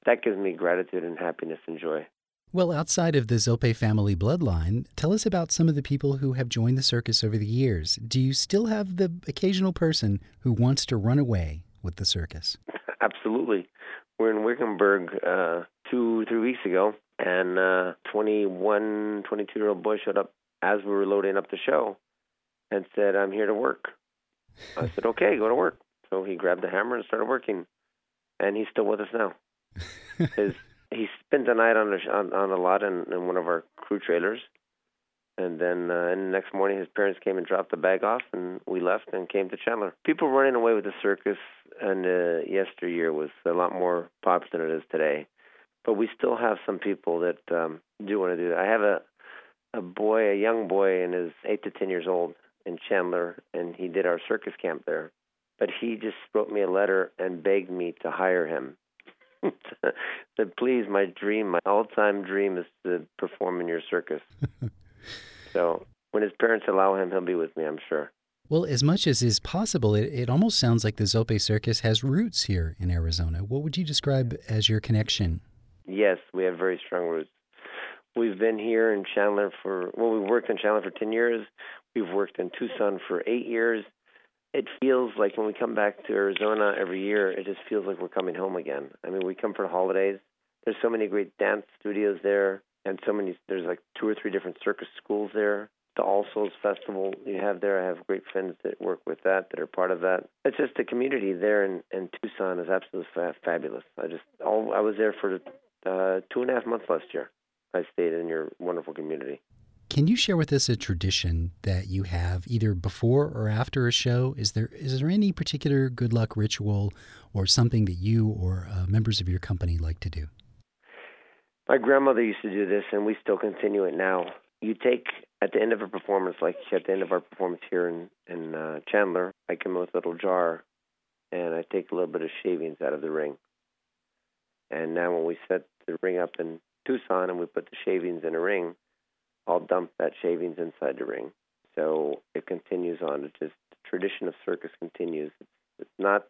that 0.06 0.22
gives 0.22 0.38
me 0.38 0.52
gratitude 0.52 1.04
and 1.04 1.18
happiness 1.18 1.58
and 1.66 1.80
joy. 1.80 2.06
Well, 2.52 2.72
outside 2.72 3.16
of 3.16 3.28
the 3.28 3.36
Zoppe 3.36 3.76
family 3.76 4.16
bloodline, 4.16 4.86
tell 4.96 5.12
us 5.12 5.26
about 5.26 5.52
some 5.52 5.68
of 5.68 5.74
the 5.74 5.82
people 5.82 6.18
who 6.18 6.34
have 6.34 6.48
joined 6.48 6.78
the 6.78 6.84
circus 6.84 7.24
over 7.24 7.36
the 7.36 7.48
years. 7.48 7.98
Do 8.08 8.22
you 8.22 8.34
still 8.34 8.68
have 8.68 8.98
the 8.98 9.12
occasional 9.28 9.74
person 9.74 10.22
who 10.42 10.52
wants 10.52 10.86
to 10.86 10.96
run 10.96 11.18
away 11.18 11.64
with 11.82 11.96
the 11.96 12.06
circus? 12.06 12.56
Absolutely. 13.02 13.68
We're 14.20 14.30
in 14.30 14.44
Wickenburg 14.44 15.10
uh, 15.26 15.62
two, 15.90 16.24
three 16.30 16.38
weeks 16.38 16.60
ago, 16.64 16.94
and 17.24 17.58
uh, 17.58 17.94
21, 18.12 19.24
22 19.28 19.60
year 19.60 19.70
old 19.70 19.82
boy 19.82 19.98
showed 20.04 20.18
up 20.18 20.34
as 20.62 20.80
we 20.84 20.92
were 20.92 21.06
loading 21.06 21.38
up 21.38 21.50
the 21.50 21.58
show 21.58 21.98
and 22.70 22.86
said, 22.96 23.16
I'm 23.16 23.32
here 23.32 23.46
to 23.46 23.54
work. 23.54 23.90
I 24.78 24.92
said, 24.94 25.06
okay, 25.06 25.38
go 25.38 25.48
to 25.48 25.56
work. 25.56 25.80
So 26.10 26.24
he 26.24 26.36
grabbed 26.36 26.62
the 26.62 26.70
hammer 26.70 26.96
and 26.96 27.06
started 27.06 27.28
working, 27.28 27.66
and 28.40 28.56
he's 28.56 28.68
still 28.72 28.86
with 28.86 29.00
us 29.00 29.08
now. 29.14 29.34
His, 30.36 30.54
he 30.92 31.08
spent 31.26 31.48
the 31.48 31.56
night 31.56 31.76
on 31.76 31.92
a, 31.94 32.12
on, 32.12 32.34
on 32.34 32.52
a 32.52 32.62
lot 32.62 32.84
in, 32.84 33.06
in 33.12 33.26
one 33.26 33.38
of 33.38 33.48
our 33.48 33.64
crew 33.78 34.00
trailers, 34.00 34.40
and 35.38 35.60
then 35.60 35.90
uh, 35.90 36.10
and 36.12 36.28
the 36.28 36.32
next 36.32 36.54
morning 36.54 36.78
his 36.78 36.88
parents 36.96 37.20
came 37.24 37.40
and 37.40 37.48
dropped 37.48 37.72
the 37.72 37.78
bag 37.78 38.04
off, 38.04 38.22
and 38.32 38.62
we 38.68 38.80
left 38.80 39.06
and 39.12 39.28
came 39.28 39.50
to 39.50 39.58
Chandler. 39.58 39.96
People 40.06 40.30
running 40.30 40.54
away 40.54 40.74
with 40.76 40.84
the 40.84 40.94
circus 41.02 41.38
and 41.82 42.06
uh, 42.06 42.46
yesteryear 42.48 43.12
was 43.12 43.30
a 43.48 43.52
lot 43.52 43.74
more 43.74 44.12
popular 44.24 44.68
than 44.68 44.76
it 44.76 44.78
is 44.78 44.84
today. 44.92 45.26
But 45.86 45.94
we 45.94 46.10
still 46.18 46.38
have 46.38 46.58
some 46.66 46.80
people 46.80 47.20
that 47.20 47.40
um, 47.52 47.82
do 48.06 48.20
want 48.20 48.34
to 48.34 48.38
do 48.38 48.50
that. 48.50 48.60
I 48.60 48.66
have 48.66 48.82
a 48.82 49.02
a 49.74 49.82
boy, 49.82 50.30
a 50.30 50.36
young 50.36 50.68
boy, 50.68 51.04
and 51.04 51.16
is 51.16 51.32
eight 51.46 51.64
to 51.64 51.72
ten 51.72 51.90
years 51.90 52.06
old 52.08 52.36
in 52.66 52.78
Chandler, 52.88 53.42
and 53.54 53.76
he 53.76 53.88
did 53.88 54.06
our 54.06 54.20
circus 54.28 54.54
camp 54.62 54.84
there. 54.86 55.12
But 55.60 55.70
he 55.82 55.96
just 55.96 56.16
wrote 56.34 56.50
me 56.50 56.62
a 56.62 56.70
letter 56.70 57.12
and 57.20 57.44
begged 57.44 57.72
me 57.72 57.96
to 58.02 58.12
hire 58.12 58.48
him. 58.48 58.78
Said, 60.38 60.56
please, 60.58 60.86
my 60.90 61.06
dream, 61.06 61.50
my 61.50 61.60
all-time 61.66 62.24
dream 62.24 62.58
is 62.58 62.66
to 62.86 63.06
perform 63.18 63.62
in 63.62 63.68
your 63.68 63.82
circus. 63.90 64.22
so 65.54 65.86
when 66.12 66.24
his 66.24 66.32
parents 66.40 66.66
allow 66.70 66.96
him, 66.96 67.12
he'll 67.12 67.22
be 67.22 67.36
with 67.36 67.56
me, 67.58 67.66
I'm 67.66 67.80
sure. 67.90 68.12
Well, 68.50 68.66
as 68.66 68.84
much 68.84 69.08
as 69.08 69.22
is 69.22 69.40
possible, 69.40 69.96
it, 69.96 70.06
it 70.14 70.30
almost 70.30 70.60
sounds 70.60 70.84
like 70.84 70.98
the 70.98 71.06
Zoppe 71.06 71.40
Circus 71.40 71.82
has 71.82 72.04
roots 72.04 72.44
here 72.44 72.76
in 72.80 72.92
Arizona. 72.92 73.40
What 73.40 73.64
would 73.64 73.78
you 73.78 73.84
describe 73.84 74.36
as 74.48 74.70
your 74.70 74.80
connection? 74.80 75.42
Yes, 75.88 76.18
we 76.34 76.44
have 76.46 76.58
very 76.58 76.80
strong 76.86 77.08
roots. 77.08 77.30
We've 78.16 78.38
been 78.38 78.60
here 78.60 78.94
in 78.94 79.04
Chandler 79.16 79.52
for, 79.64 79.92
well, 79.96 80.12
we've 80.12 80.30
worked 80.30 80.50
in 80.50 80.58
Chandler 80.58 80.82
for 80.82 80.92
10 80.92 81.12
years. 81.12 81.46
We've 81.96 82.10
worked 82.10 82.40
in 82.40 82.52
Tucson 82.58 83.00
for 83.08 83.24
eight 83.28 83.48
years. 83.48 83.84
It 84.54 84.68
feels 84.80 85.14
like 85.18 85.36
when 85.36 85.48
we 85.48 85.54
come 85.54 85.74
back 85.74 86.06
to 86.06 86.14
Arizona 86.14 86.76
every 86.80 87.04
year, 87.04 87.32
it 87.32 87.46
just 87.46 87.60
feels 87.68 87.88
like 87.88 88.00
we're 88.00 88.08
coming 88.08 88.36
home 88.36 88.56
again. 88.56 88.92
I 89.04 89.10
mean, 89.10 89.26
we 89.26 89.34
come 89.34 89.54
for 89.54 89.64
the 89.64 89.72
holidays. 89.72 90.20
There's 90.64 90.78
so 90.82 90.90
many 90.90 91.08
great 91.08 91.36
dance 91.40 91.66
studios 91.80 92.20
there, 92.22 92.62
and 92.86 93.00
so 93.06 93.14
many, 93.14 93.36
there's 93.50 93.66
like 93.66 93.80
two 94.00 94.08
or 94.08 94.16
three 94.20 94.32
different 94.32 94.58
circus 94.64 94.88
schools 95.04 95.32
there 95.34 95.70
the 95.96 96.02
All 96.02 96.26
Souls 96.34 96.52
Festival 96.62 97.14
you 97.26 97.40
have 97.40 97.62
there. 97.62 97.84
I 97.84 97.88
have 97.88 98.06
great 98.08 98.24
friends 98.32 98.56
that 98.64 98.82
work 98.82 99.00
with 99.06 99.20
that, 99.24 99.50
that 99.52 99.60
are 99.60 99.68
part 99.68 99.92
of 99.92 100.02
that. 100.02 100.28
It's 100.46 100.58
just 100.58 100.76
the 100.76 100.84
community 100.84 101.34
there 101.34 101.64
in, 101.66 101.84
in 101.92 102.10
Tucson 102.22 102.60
is 102.60 102.70
absolutely 102.70 103.10
fa- 103.14 103.36
fabulous. 103.44 103.84
I 104.02 104.08
just 104.08 104.24
all 104.44 104.74
I 104.74 104.80
was 104.80 104.96
there 104.98 105.14
for 105.20 105.40
uh, 105.86 106.22
two 106.32 106.42
and 106.42 106.50
a 106.50 106.54
half 106.54 106.66
months 106.66 106.86
last 106.90 107.06
year. 107.14 107.30
I 107.74 107.84
stayed 107.94 108.14
in 108.14 108.28
your 108.28 108.52
wonderful 108.60 108.94
community. 108.94 109.42
Can 109.90 110.08
you 110.08 110.16
share 110.16 110.38
with 110.38 110.52
us 110.52 110.70
a 110.70 110.76
tradition 110.76 111.52
that 111.64 111.88
you 111.88 112.04
have 112.04 112.46
either 112.48 112.74
before 112.74 113.28
or 113.28 113.48
after 113.48 113.88
a 113.88 113.92
show? 113.92 114.34
Is 114.38 114.54
there 114.54 114.70
is 114.74 115.00
there 115.00 115.10
any 115.10 115.32
particular 115.32 115.90
good 115.90 116.14
luck 116.14 116.36
ritual 116.36 116.92
or 117.34 117.46
something 117.46 117.86
that 117.86 117.94
you 117.94 118.28
or 118.28 118.68
uh, 118.72 118.86
members 118.88 119.22
of 119.22 119.30
your 119.30 119.40
company 119.40 119.78
like 119.78 120.00
to 120.00 120.10
do? 120.10 120.28
My 121.70 121.78
grandmother 121.78 122.24
used 122.24 122.42
to 122.42 122.50
do 122.50 122.68
this, 122.68 122.84
and 122.92 123.06
we 123.06 123.16
still 123.22 123.38
continue 123.38 123.84
it 123.84 123.96
now. 123.96 124.26
You 124.62 124.74
take 124.74 125.06
at 125.42 125.54
the 125.54 125.62
end 125.62 125.74
of 125.74 125.82
a 125.82 125.88
performance, 125.88 126.38
like 126.42 126.56
at 126.72 126.86
the 126.86 126.92
end 126.92 127.04
of 127.04 127.12
our 127.12 127.20
performance 127.20 127.62
here 127.70 127.88
in 127.88 128.10
in 128.28 128.56
uh, 128.56 128.80
Chandler, 128.92 129.32
I 129.50 129.56
come 129.56 129.76
with 129.76 129.94
a 129.94 129.98
little 129.98 130.16
jar, 130.16 130.64
and 131.32 131.54
I 131.54 131.64
take 131.72 131.92
a 131.92 131.96
little 131.96 132.12
bit 132.12 132.24
of 132.24 132.30
shavings 132.42 132.78
out 132.84 132.94
of 132.94 133.02
the 133.02 133.12
ring. 133.12 133.38
And 134.72 134.96
now 134.96 135.14
when 135.14 135.26
we 135.26 135.38
set 135.48 135.68
the 135.88 135.98
ring 136.02 136.20
up 136.20 136.32
in 136.40 136.60
Tucson 136.86 137.30
and 137.30 137.40
we 137.40 137.46
put 137.46 137.70
the 137.70 137.78
shavings 137.86 138.24
in 138.26 138.36
a 138.36 138.40
ring, 138.40 138.76
I'll 139.48 139.60
dump 139.60 139.92
that 140.00 140.14
shavings 140.22 140.58
inside 140.58 140.98
the 140.98 141.06
ring. 141.06 141.32
So 141.76 142.22
it 142.36 142.46
continues 142.46 143.00
on. 143.02 143.26
It 143.26 143.34
just 143.40 143.54
the 143.72 143.90
tradition 143.90 144.28
of 144.28 144.34
circus 144.46 144.72
continues. 144.80 145.32
It's, 145.40 145.50
it's 145.80 146.00
not. 146.00 146.26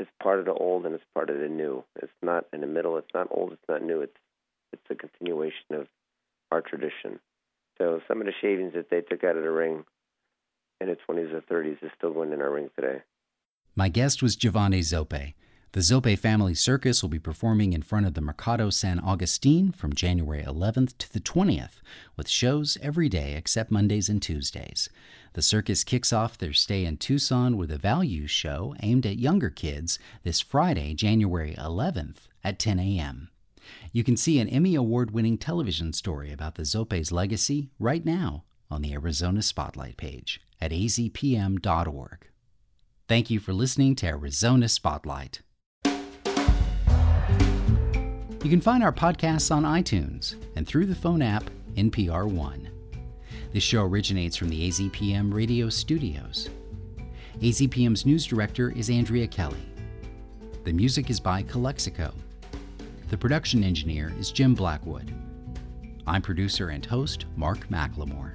It's 0.00 0.10
part 0.20 0.40
of 0.40 0.46
the 0.46 0.52
old 0.52 0.86
and 0.86 0.94
it's 0.94 1.04
part 1.14 1.30
of 1.30 1.38
the 1.38 1.48
new. 1.48 1.84
It's 2.02 2.12
not 2.22 2.46
in 2.52 2.62
the 2.62 2.66
middle. 2.66 2.96
It's 2.96 3.14
not 3.14 3.28
old. 3.30 3.52
It's 3.52 3.68
not 3.68 3.82
new. 3.82 4.00
It's 4.00 4.16
it's 4.72 4.82
a 4.90 4.94
continuation 4.94 5.74
of 5.74 5.86
our 6.50 6.60
tradition. 6.60 7.20
So 7.78 8.00
some 8.08 8.20
of 8.20 8.26
the 8.26 8.32
shavings 8.40 8.72
that 8.74 8.90
they 8.90 9.02
took 9.02 9.22
out 9.24 9.36
of 9.36 9.42
the 9.42 9.50
ring 9.50 9.84
in 10.80 10.88
the 10.88 10.96
20s 11.08 11.32
or 11.32 11.40
30s 11.40 11.82
is 11.82 11.90
still 11.96 12.12
going 12.12 12.32
in 12.32 12.40
our 12.40 12.50
ring 12.50 12.70
today. 12.74 13.02
My 13.76 13.88
guest 13.88 14.22
was 14.22 14.36
Giovanni 14.36 14.80
Zoppe. 14.80 15.34
The 15.74 15.80
Zoppe 15.80 16.16
Family 16.16 16.54
Circus 16.54 17.02
will 17.02 17.08
be 17.08 17.18
performing 17.18 17.72
in 17.72 17.82
front 17.82 18.06
of 18.06 18.14
the 18.14 18.20
Mercado 18.20 18.70
San 18.70 19.00
Agustin 19.04 19.72
from 19.72 19.92
January 19.92 20.44
11th 20.44 20.96
to 20.98 21.12
the 21.12 21.18
20th, 21.18 21.80
with 22.16 22.28
shows 22.28 22.78
every 22.80 23.08
day 23.08 23.34
except 23.34 23.72
Mondays 23.72 24.08
and 24.08 24.22
Tuesdays. 24.22 24.88
The 25.32 25.42
circus 25.42 25.82
kicks 25.82 26.12
off 26.12 26.38
their 26.38 26.52
stay 26.52 26.84
in 26.84 26.98
Tucson 26.98 27.56
with 27.56 27.72
a 27.72 27.76
value 27.76 28.28
show 28.28 28.76
aimed 28.84 29.04
at 29.04 29.18
younger 29.18 29.50
kids 29.50 29.98
this 30.22 30.40
Friday, 30.40 30.94
January 30.94 31.56
11th 31.58 32.28
at 32.44 32.60
10 32.60 32.78
a.m. 32.78 33.30
You 33.90 34.04
can 34.04 34.16
see 34.16 34.38
an 34.38 34.48
Emmy 34.48 34.76
Award 34.76 35.10
winning 35.10 35.38
television 35.38 35.92
story 35.92 36.30
about 36.30 36.54
the 36.54 36.62
Zoppe's 36.62 37.10
legacy 37.10 37.70
right 37.80 38.04
now 38.04 38.44
on 38.70 38.80
the 38.80 38.92
Arizona 38.92 39.42
Spotlight 39.42 39.96
page 39.96 40.40
at 40.60 40.70
azpm.org. 40.70 42.28
Thank 43.08 43.28
you 43.28 43.40
for 43.40 43.52
listening 43.52 43.96
to 43.96 44.06
Arizona 44.06 44.68
Spotlight. 44.68 45.40
You 48.44 48.50
can 48.50 48.60
find 48.60 48.84
our 48.84 48.92
podcasts 48.92 49.50
on 49.50 49.62
iTunes 49.62 50.34
and 50.54 50.68
through 50.68 50.84
the 50.84 50.94
phone 50.94 51.22
app 51.22 51.44
NPR 51.76 52.30
One. 52.30 52.68
This 53.54 53.62
show 53.62 53.84
originates 53.84 54.36
from 54.36 54.50
the 54.50 54.68
AZPM 54.68 55.32
radio 55.32 55.70
studios. 55.70 56.50
AZPM's 57.40 58.04
news 58.04 58.26
director 58.26 58.70
is 58.72 58.90
Andrea 58.90 59.26
Kelly. 59.26 59.66
The 60.64 60.74
music 60.74 61.08
is 61.08 61.20
by 61.20 61.40
Calexico. 61.40 62.12
The 63.08 63.16
production 63.16 63.64
engineer 63.64 64.12
is 64.18 64.30
Jim 64.30 64.54
Blackwood. 64.54 65.10
I'm 66.06 66.20
producer 66.20 66.68
and 66.68 66.84
host 66.84 67.24
Mark 67.36 67.66
McLemore. 67.70 68.34